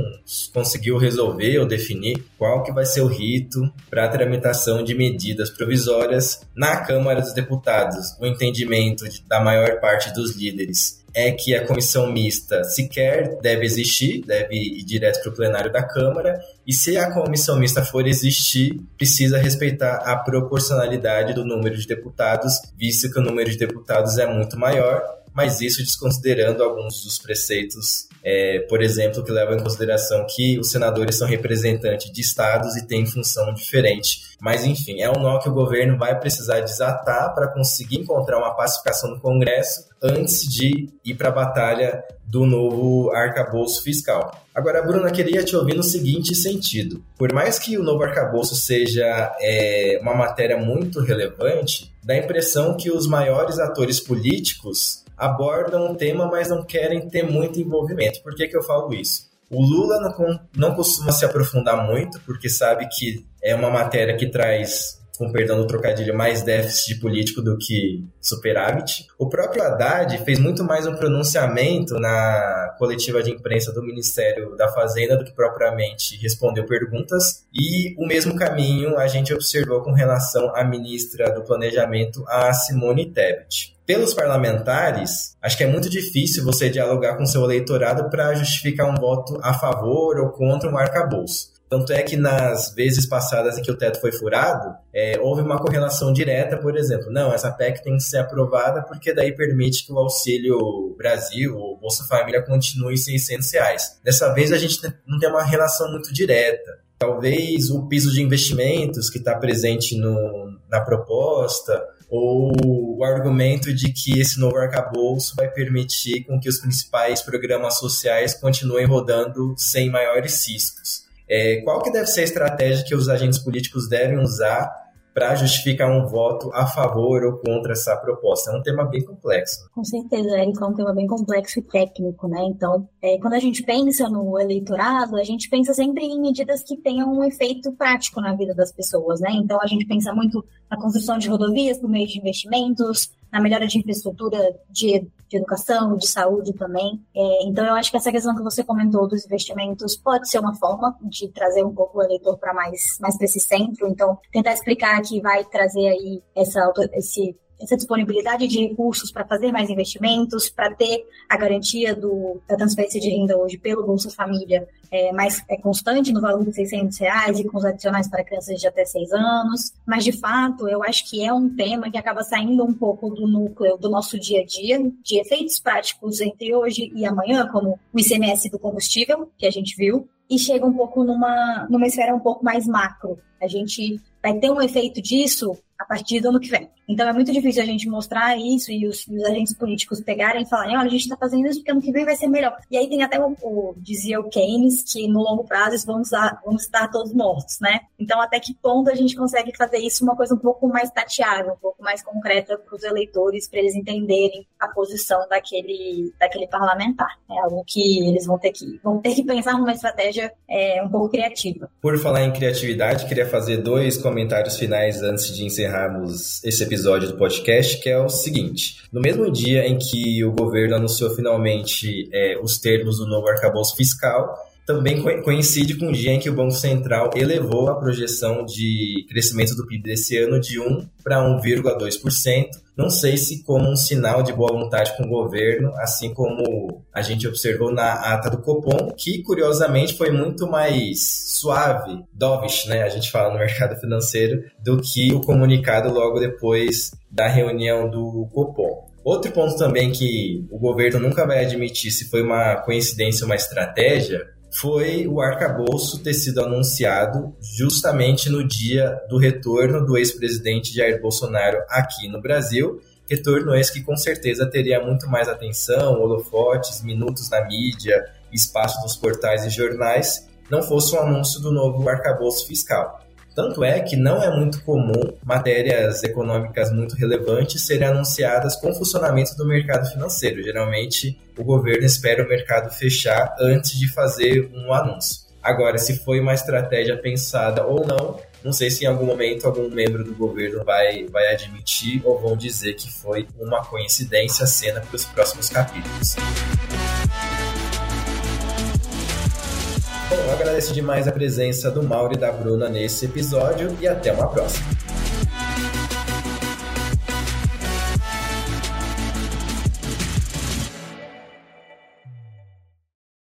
conseguiu 0.52 0.96
resolver 0.96 1.58
ou 1.58 1.66
definir 1.66 2.24
qual 2.38 2.62
que 2.62 2.72
vai 2.72 2.84
ser 2.84 3.00
o 3.00 3.06
rito 3.06 3.70
para 3.88 4.04
a 4.04 4.08
tramitação 4.08 4.82
de 4.82 4.94
medidas 4.94 5.50
provisórias 5.50 6.40
na 6.54 6.78
Câmara 6.78 7.20
dos 7.20 7.32
Deputados. 7.32 8.16
O 8.20 8.26
entendimento 8.26 9.04
da 9.28 9.40
maior 9.40 9.80
parte 9.80 10.12
dos 10.12 10.36
líderes 10.36 11.00
é 11.14 11.32
que 11.32 11.54
a 11.54 11.66
comissão 11.66 12.10
mista 12.10 12.62
sequer 12.64 13.40
deve 13.40 13.64
existir, 13.64 14.22
deve 14.24 14.54
ir 14.54 14.84
direto 14.84 15.20
para 15.22 15.30
o 15.30 15.34
plenário 15.34 15.72
da 15.72 15.82
Câmara, 15.82 16.40
e 16.66 16.72
se 16.72 16.96
a 16.96 17.12
comissão 17.12 17.58
mista 17.58 17.84
for 17.84 18.06
existir, 18.06 18.80
precisa 18.96 19.38
respeitar 19.38 19.96
a 20.04 20.16
proporcionalidade 20.16 21.34
do 21.34 21.44
número 21.44 21.76
de 21.76 21.86
deputados, 21.86 22.54
visto 22.78 23.10
que 23.10 23.18
o 23.18 23.22
número 23.22 23.50
de 23.50 23.56
deputados 23.56 24.18
é 24.18 24.26
muito 24.26 24.58
maior 24.58 25.02
mas 25.34 25.60
isso 25.60 25.82
desconsiderando 25.82 26.62
alguns 26.62 27.02
dos 27.02 27.18
preceitos, 27.18 28.08
é, 28.22 28.60
por 28.68 28.82
exemplo, 28.82 29.22
que 29.24 29.32
levam 29.32 29.56
em 29.56 29.62
consideração 29.62 30.26
que 30.28 30.58
os 30.58 30.70
senadores 30.70 31.16
são 31.16 31.26
representantes 31.26 32.12
de 32.12 32.20
estados 32.20 32.76
e 32.76 32.86
têm 32.86 33.06
função 33.06 33.52
diferente. 33.54 34.30
Mas, 34.40 34.64
enfim, 34.64 35.00
é 35.00 35.10
um 35.10 35.20
nó 35.20 35.38
que 35.38 35.48
o 35.48 35.54
governo 35.54 35.98
vai 35.98 36.18
precisar 36.18 36.60
desatar 36.60 37.34
para 37.34 37.48
conseguir 37.48 37.98
encontrar 37.98 38.38
uma 38.38 38.54
pacificação 38.54 39.10
no 39.10 39.20
Congresso 39.20 39.84
antes 40.02 40.42
de 40.48 40.88
ir 41.04 41.14
para 41.14 41.28
a 41.28 41.32
batalha 41.32 42.02
do 42.30 42.46
novo 42.46 43.10
arcabouço 43.10 43.82
fiscal. 43.82 44.32
Agora, 44.54 44.82
Bruna, 44.82 45.10
queria 45.10 45.42
te 45.42 45.56
ouvir 45.56 45.74
no 45.74 45.82
seguinte 45.82 46.34
sentido: 46.34 47.02
por 47.18 47.32
mais 47.32 47.58
que 47.58 47.76
o 47.76 47.82
novo 47.82 48.02
arcabouço 48.04 48.54
seja 48.54 49.36
é, 49.40 49.98
uma 50.00 50.14
matéria 50.14 50.56
muito 50.56 51.00
relevante, 51.00 51.92
dá 52.02 52.14
a 52.14 52.18
impressão 52.18 52.76
que 52.76 52.90
os 52.90 53.06
maiores 53.06 53.58
atores 53.58 53.98
políticos 53.98 55.04
abordam 55.20 55.92
o 55.92 55.94
tema, 55.94 56.26
mas 56.26 56.48
não 56.48 56.64
querem 56.64 57.08
ter 57.08 57.22
muito 57.22 57.60
envolvimento. 57.60 58.22
Por 58.22 58.34
que, 58.34 58.48
que 58.48 58.56
eu 58.56 58.62
falo 58.62 58.92
isso? 58.94 59.28
O 59.50 59.60
Lula 59.60 60.00
não, 60.00 60.40
não 60.56 60.74
costuma 60.74 61.12
se 61.12 61.24
aprofundar 61.24 61.86
muito, 61.86 62.20
porque 62.20 62.48
sabe 62.48 62.88
que 62.88 63.26
é 63.42 63.54
uma 63.54 63.70
matéria 63.70 64.16
que 64.16 64.26
traz 64.26 64.99
com 65.20 65.30
perdão 65.30 65.58
do 65.58 65.66
trocadilho, 65.66 66.16
mais 66.16 66.42
déficit 66.42 66.98
político 66.98 67.42
do 67.42 67.58
que 67.58 68.02
superávit. 68.22 69.06
O 69.18 69.28
próprio 69.28 69.62
Haddad 69.62 70.16
fez 70.24 70.38
muito 70.38 70.64
mais 70.64 70.86
um 70.86 70.96
pronunciamento 70.96 72.00
na 72.00 72.74
coletiva 72.78 73.22
de 73.22 73.30
imprensa 73.30 73.70
do 73.70 73.82
Ministério 73.82 74.56
da 74.56 74.72
Fazenda 74.72 75.18
do 75.18 75.24
que 75.24 75.32
propriamente 75.32 76.16
respondeu 76.16 76.64
perguntas. 76.64 77.44
E 77.52 77.94
o 78.02 78.06
mesmo 78.06 78.34
caminho 78.34 78.96
a 78.96 79.06
gente 79.06 79.34
observou 79.34 79.82
com 79.82 79.92
relação 79.92 80.56
à 80.56 80.64
ministra 80.64 81.30
do 81.30 81.44
Planejamento, 81.44 82.24
a 82.26 82.50
Simone 82.54 83.12
Tebet 83.12 83.78
pelos 83.90 84.14
parlamentares, 84.14 85.36
acho 85.42 85.56
que 85.56 85.64
é 85.64 85.66
muito 85.66 85.90
difícil 85.90 86.44
você 86.44 86.70
dialogar 86.70 87.16
com 87.16 87.26
seu 87.26 87.42
eleitorado 87.42 88.08
para 88.08 88.32
justificar 88.34 88.88
um 88.88 88.94
voto 88.94 89.40
a 89.42 89.52
favor 89.52 90.16
ou 90.20 90.30
contra 90.30 90.70
um 90.70 90.78
arcabouço. 90.78 91.50
Tanto 91.70 91.92
é 91.92 92.02
que 92.02 92.16
nas 92.16 92.74
vezes 92.74 93.06
passadas 93.06 93.56
em 93.56 93.62
que 93.62 93.70
o 93.70 93.76
teto 93.76 94.00
foi 94.00 94.10
furado, 94.10 94.74
é, 94.92 95.16
houve 95.20 95.40
uma 95.40 95.56
correlação 95.56 96.12
direta, 96.12 96.58
por 96.58 96.76
exemplo, 96.76 97.12
não, 97.12 97.32
essa 97.32 97.48
PEC 97.48 97.80
tem 97.80 97.96
que 97.96 98.02
ser 98.02 98.18
aprovada 98.18 98.82
porque 98.82 99.14
daí 99.14 99.32
permite 99.32 99.86
que 99.86 99.92
o 99.92 99.98
Auxílio 99.98 100.96
Brasil, 100.98 101.56
o 101.56 101.76
Bolsa 101.76 102.04
Família, 102.08 102.42
continue 102.42 102.94
em 102.94 102.96
600 102.96 103.52
reais. 103.52 104.00
Dessa 104.02 104.34
vez 104.34 104.50
a 104.50 104.58
gente 104.58 104.80
não 105.06 105.20
tem 105.20 105.30
uma 105.30 105.44
relação 105.44 105.88
muito 105.92 106.12
direta. 106.12 106.80
Talvez 106.98 107.70
o 107.70 107.86
piso 107.86 108.10
de 108.10 108.20
investimentos 108.20 109.08
que 109.08 109.18
está 109.18 109.38
presente 109.38 109.96
no, 109.96 110.58
na 110.68 110.80
proposta, 110.80 111.80
ou 112.10 112.52
o 112.98 113.04
argumento 113.04 113.72
de 113.72 113.92
que 113.92 114.18
esse 114.18 114.40
novo 114.40 114.56
arcabouço 114.56 115.36
vai 115.36 115.48
permitir 115.48 116.24
com 116.24 116.40
que 116.40 116.48
os 116.48 116.58
principais 116.58 117.22
programas 117.22 117.78
sociais 117.78 118.34
continuem 118.34 118.86
rodando 118.86 119.54
sem 119.56 119.88
maiores 119.88 120.32
ciscos. 120.42 121.08
É, 121.30 121.60
qual 121.62 121.80
que 121.80 121.92
deve 121.92 122.06
ser 122.06 122.22
a 122.22 122.24
estratégia 122.24 122.84
que 122.84 122.94
os 122.94 123.08
agentes 123.08 123.38
políticos 123.38 123.88
devem 123.88 124.18
usar 124.18 124.68
para 125.14 125.34
justificar 125.34 125.90
um 125.90 126.06
voto 126.06 126.50
a 126.54 126.66
favor 126.66 127.24
ou 127.24 127.32
contra 127.38 127.72
essa 127.72 127.96
proposta. 127.96 128.50
É 128.50 128.56
um 128.56 128.62
tema 128.62 128.84
bem 128.84 129.04
complexo. 129.04 129.68
Com 129.74 129.84
certeza, 129.84 130.38
Érico, 130.38 130.64
é 130.64 130.66
um 130.66 130.74
tema 130.74 130.94
bem 130.94 131.06
complexo 131.06 131.58
e 131.58 131.62
técnico, 131.62 132.28
né? 132.28 132.42
Então, 132.44 132.88
é, 133.02 133.18
quando 133.18 133.34
a 133.34 133.38
gente 133.40 133.62
pensa 133.62 134.08
no 134.08 134.38
eleitorado, 134.38 135.16
a 135.16 135.24
gente 135.24 135.48
pensa 135.48 135.74
sempre 135.74 136.04
em 136.04 136.20
medidas 136.20 136.62
que 136.62 136.76
tenham 136.76 137.12
um 137.12 137.24
efeito 137.24 137.72
prático 137.72 138.20
na 138.20 138.34
vida 138.34 138.54
das 138.54 138.72
pessoas, 138.72 139.20
né? 139.20 139.30
Então, 139.32 139.58
a 139.60 139.66
gente 139.66 139.84
pensa 139.86 140.12
muito 140.14 140.44
na 140.70 140.76
construção 140.76 141.18
de 141.18 141.28
rodovias 141.28 141.78
por 141.78 141.90
meio 141.90 142.06
de 142.06 142.18
investimentos, 142.18 143.10
na 143.32 143.40
melhora 143.40 143.66
de 143.66 143.78
infraestrutura 143.78 144.38
de, 144.68 145.06
de 145.28 145.36
educação, 145.36 145.96
de 145.96 146.06
saúde 146.06 146.52
também. 146.52 147.00
É, 147.14 147.44
então, 147.46 147.64
eu 147.64 147.74
acho 147.74 147.90
que 147.90 147.96
essa 147.96 148.10
questão 148.10 148.34
que 148.34 148.42
você 148.42 148.64
comentou 148.64 149.08
dos 149.08 149.24
investimentos 149.24 149.96
pode 149.96 150.28
ser 150.28 150.38
uma 150.38 150.54
forma 150.54 150.96
de 151.02 151.28
trazer 151.28 151.64
um 151.64 151.74
pouco 151.74 151.98
o 151.98 152.02
eleitor 152.02 152.36
para 152.38 152.52
mais, 152.52 152.98
mais 153.00 153.16
para 153.16 153.24
esse 153.24 153.40
centro. 153.40 153.88
Então, 153.88 154.18
tentar 154.32 154.52
explicar 154.52 155.00
que 155.02 155.20
vai 155.20 155.44
trazer 155.44 155.88
aí 155.88 156.22
essa, 156.34 156.72
esse 156.92 157.36
essa 157.60 157.76
disponibilidade 157.76 158.46
de 158.46 158.60
recursos 158.60 159.12
para 159.12 159.24
fazer 159.24 159.52
mais 159.52 159.68
investimentos, 159.70 160.48
para 160.48 160.74
ter 160.74 161.06
a 161.28 161.36
garantia 161.36 161.94
do, 161.94 162.40
da 162.48 162.56
transferência 162.56 163.00
de 163.00 163.10
renda 163.10 163.36
hoje 163.36 163.58
pelo 163.58 163.84
Bolsa 163.84 164.10
Família 164.10 164.66
é, 164.90 165.12
mais 165.12 165.42
é 165.48 165.56
constante 165.56 166.12
no 166.12 166.20
valor 166.20 166.44
de 166.44 166.52
600 166.52 166.98
reais 166.98 167.38
e 167.38 167.44
com 167.44 167.58
os 167.58 167.64
adicionais 167.64 168.08
para 168.08 168.24
crianças 168.24 168.58
de 168.60 168.66
até 168.66 168.84
6 168.84 169.12
anos. 169.12 169.72
Mas, 169.86 170.04
de 170.04 170.12
fato, 170.12 170.68
eu 170.68 170.82
acho 170.82 171.08
que 171.08 171.24
é 171.24 171.32
um 171.32 171.48
tema 171.48 171.90
que 171.90 171.96
acaba 171.96 172.22
saindo 172.24 172.64
um 172.64 172.74
pouco 172.74 173.08
do 173.10 173.26
núcleo 173.26 173.76
do 173.76 173.88
nosso 173.88 174.18
dia 174.18 174.40
a 174.40 174.44
dia, 174.44 174.78
de 175.02 175.20
efeitos 175.20 175.60
práticos 175.60 176.20
entre 176.20 176.54
hoje 176.54 176.92
e 176.94 177.06
amanhã, 177.06 177.46
como 177.46 177.78
o 177.92 178.00
ICMS 178.00 178.50
do 178.50 178.58
combustível, 178.58 179.30
que 179.38 179.46
a 179.46 179.50
gente 179.50 179.76
viu, 179.76 180.08
e 180.28 180.38
chega 180.38 180.66
um 180.66 180.72
pouco 180.72 181.04
numa, 181.04 181.66
numa 181.70 181.86
esfera 181.86 182.14
um 182.14 182.20
pouco 182.20 182.44
mais 182.44 182.66
macro. 182.66 183.18
A 183.40 183.46
gente 183.46 184.00
vai 184.22 184.34
ter 184.38 184.50
um 184.50 184.60
efeito 184.60 185.00
disso 185.00 185.56
a 185.80 185.84
partir 185.86 186.20
do 186.20 186.28
ano 186.28 186.38
que 186.38 186.50
vem. 186.50 186.68
Então 186.86 187.08
é 187.08 187.12
muito 187.12 187.32
difícil 187.32 187.62
a 187.62 187.66
gente 187.66 187.88
mostrar 187.88 188.36
isso 188.36 188.70
e 188.70 188.86
os, 188.86 189.06
os 189.08 189.24
agentes 189.24 189.54
políticos 189.54 189.98
pegarem 190.00 190.42
e 190.42 190.46
falarem, 190.46 190.76
olha, 190.76 190.86
a 190.86 190.90
gente 190.90 191.02
está 191.02 191.16
fazendo 191.16 191.46
isso 191.46 191.60
porque 191.60 191.70
ano 191.70 191.80
que 191.80 191.90
vem 191.90 192.04
vai 192.04 192.14
ser 192.14 192.28
melhor. 192.28 192.54
E 192.70 192.76
aí 192.76 192.86
tem 192.86 193.02
até 193.02 193.18
o, 193.18 193.34
o 193.42 193.74
dizia 193.78 194.20
o 194.20 194.28
Keynes 194.28 194.82
que 194.82 195.08
no 195.08 195.22
longo 195.22 195.44
prazo 195.44 195.86
vamos, 195.86 196.10
vamos 196.44 196.64
estar 196.64 196.88
todos 196.88 197.14
mortos, 197.14 197.58
né? 197.60 197.80
Então 197.98 198.20
até 198.20 198.38
que 198.38 198.52
ponto 198.52 198.90
a 198.90 198.94
gente 198.94 199.16
consegue 199.16 199.56
fazer 199.56 199.78
isso 199.78 200.04
uma 200.04 200.14
coisa 200.14 200.34
um 200.34 200.38
pouco 200.38 200.68
mais 200.68 200.90
tateável, 200.90 201.54
um 201.54 201.58
pouco 201.58 201.82
mais 201.82 202.02
concreta 202.02 202.58
para 202.58 202.76
os 202.76 202.82
eleitores, 202.82 203.48
para 203.48 203.60
eles 203.60 203.74
entenderem 203.74 204.46
a 204.60 204.68
posição 204.68 205.26
daquele, 205.28 206.12
daquele 206.20 206.46
parlamentar. 206.46 207.18
É 207.30 207.40
algo 207.40 207.64
que 207.66 208.06
eles 208.06 208.26
vão 208.26 208.38
ter 208.38 208.52
que, 208.52 208.78
vão 208.84 209.00
ter 209.00 209.14
que 209.14 209.24
pensar 209.24 209.54
numa 209.54 209.72
estratégia 209.72 210.32
é, 210.48 210.82
um 210.82 210.88
pouco 210.88 211.08
criativa. 211.08 211.70
Por 211.80 211.98
falar 211.98 212.24
em 212.24 212.32
criatividade, 212.32 213.06
queria 213.06 213.26
fazer 213.26 213.58
dois 213.58 213.96
comentários 213.96 214.56
finais 214.58 215.02
antes 215.02 215.34
de 215.34 215.44
encerrarmos 215.44 216.44
esse 216.44 216.62
episódio 216.62 217.08
do 217.08 217.16
podcast, 217.16 217.80
que 217.80 217.88
é 217.88 217.98
o 217.98 218.08
seguinte: 218.08 218.82
no 218.92 219.00
mesmo 219.00 219.30
dia 219.30 219.66
em 219.66 219.78
que 219.78 220.22
o 220.24 220.32
governo 220.32 220.76
anunciou 220.76 221.10
finalmente 221.10 222.08
é, 222.12 222.38
os 222.42 222.58
termos 222.58 222.98
do 222.98 223.06
novo 223.06 223.28
arcabouço 223.28 223.74
fiscal, 223.76 224.36
também 224.66 225.02
coincide 225.22 225.74
com 225.76 225.88
o 225.88 225.92
dia 225.92 226.12
em 226.12 226.18
que 226.18 226.30
o 226.30 226.34
Banco 226.34 226.52
Central 226.52 227.10
elevou 227.16 227.68
a 227.68 227.78
projeção 227.78 228.44
de 228.44 229.04
crescimento 229.08 229.54
do 229.54 229.66
PIB 229.66 229.82
desse 229.82 230.16
ano 230.16 230.40
de 230.40 230.60
1 230.60 230.88
para 231.02 231.18
1,2%. 231.18 232.48
Não 232.76 232.88
sei 232.88 233.16
se 233.16 233.42
como 233.42 233.68
um 233.68 233.76
sinal 233.76 234.22
de 234.22 234.32
boa 234.32 234.52
vontade 234.52 234.96
com 234.96 235.02
o 235.02 235.08
governo, 235.08 235.72
assim 235.76 236.14
como 236.14 236.82
a 236.94 237.02
gente 237.02 237.26
observou 237.26 237.72
na 237.72 237.92
ata 237.92 238.30
do 238.30 238.38
Copom, 238.38 238.92
que 238.96 239.22
curiosamente 239.22 239.94
foi 239.94 240.10
muito 240.10 240.46
mais 240.46 241.36
suave, 241.40 242.02
dovish, 242.12 242.66
né, 242.66 242.82
a 242.82 242.88
gente 242.88 243.10
fala 243.10 243.32
no 243.32 243.38
mercado 243.38 243.78
financeiro, 243.78 244.44
do 244.62 244.80
que 244.80 245.12
o 245.12 245.20
comunicado 245.20 245.92
logo 245.92 246.18
depois 246.18 246.92
da 247.10 247.28
reunião 247.28 247.90
do 247.90 248.28
Copom. 248.32 248.88
Outro 249.04 249.32
ponto 249.32 249.56
também 249.56 249.90
que 249.90 250.46
o 250.50 250.58
governo 250.58 251.00
nunca 251.00 251.26
vai 251.26 251.44
admitir 251.44 251.90
se 251.90 252.08
foi 252.08 252.22
uma 252.22 252.56
coincidência 252.56 253.24
ou 253.24 253.30
uma 253.30 253.36
estratégia 253.36 254.26
foi 254.52 255.06
o 255.06 255.20
arcabouço 255.20 256.02
ter 256.02 256.14
sido 256.14 256.40
anunciado 256.40 257.34
justamente 257.40 258.28
no 258.28 258.46
dia 258.46 259.00
do 259.08 259.16
retorno 259.16 259.84
do 259.84 259.96
ex-presidente 259.96 260.74
Jair 260.74 261.00
Bolsonaro 261.00 261.58
aqui 261.68 262.08
no 262.08 262.20
Brasil. 262.20 262.80
Retorno 263.08 263.54
esse 263.54 263.72
que 263.72 263.82
com 263.82 263.96
certeza 263.96 264.46
teria 264.46 264.84
muito 264.84 265.08
mais 265.08 265.28
atenção, 265.28 266.00
holofotes, 266.00 266.82
minutos 266.82 267.30
na 267.30 267.44
mídia, 267.46 268.04
espaço 268.32 268.80
nos 268.82 268.96
portais 268.96 269.44
e 269.44 269.50
jornais, 269.50 270.28
não 270.50 270.62
fosse 270.62 270.94
um 270.94 271.00
anúncio 271.00 271.40
do 271.40 271.52
novo 271.52 271.88
arcabouço 271.88 272.46
fiscal. 272.46 273.00
Tanto 273.34 273.62
é 273.62 273.80
que 273.80 273.96
não 273.96 274.22
é 274.22 274.34
muito 274.36 274.62
comum 274.64 275.16
matérias 275.24 276.02
econômicas 276.02 276.72
muito 276.72 276.96
relevantes 276.96 277.64
serem 277.64 277.88
anunciadas 277.88 278.56
com 278.56 278.74
funcionamento 278.74 279.36
do 279.36 279.46
mercado 279.46 279.88
financeiro. 279.90 280.42
Geralmente, 280.42 281.18
o 281.38 281.44
governo 281.44 281.84
espera 281.84 282.24
o 282.24 282.28
mercado 282.28 282.72
fechar 282.72 283.34
antes 283.40 283.78
de 283.78 283.88
fazer 283.92 284.50
um 284.54 284.72
anúncio. 284.72 285.30
Agora, 285.42 285.78
se 285.78 285.98
foi 286.04 286.20
uma 286.20 286.34
estratégia 286.34 286.98
pensada 286.98 287.64
ou 287.64 287.86
não, 287.86 288.20
não 288.44 288.52
sei 288.52 288.70
se 288.70 288.84
em 288.84 288.88
algum 288.88 289.06
momento 289.06 289.46
algum 289.46 289.70
membro 289.70 290.04
do 290.04 290.14
governo 290.14 290.62
vai, 290.64 291.06
vai 291.06 291.32
admitir 291.32 292.02
ou 292.04 292.18
vão 292.18 292.36
dizer 292.36 292.74
que 292.74 292.90
foi 292.90 293.26
uma 293.38 293.64
coincidência 293.64 294.46
cena 294.46 294.80
para 294.80 294.96
os 294.96 295.04
próximos 295.06 295.48
capítulos. 295.48 296.16
Bom, 300.10 300.16
eu 300.16 300.32
agradeço 300.32 300.74
demais 300.74 301.06
a 301.06 301.12
presença 301.12 301.70
do 301.70 301.84
Mauro 301.84 302.14
e 302.14 302.18
da 302.18 302.32
Bruna 302.32 302.68
nesse 302.68 303.04
episódio 303.04 303.76
e 303.80 303.86
até 303.86 304.12
uma 304.12 304.26
próxima. 304.26 304.66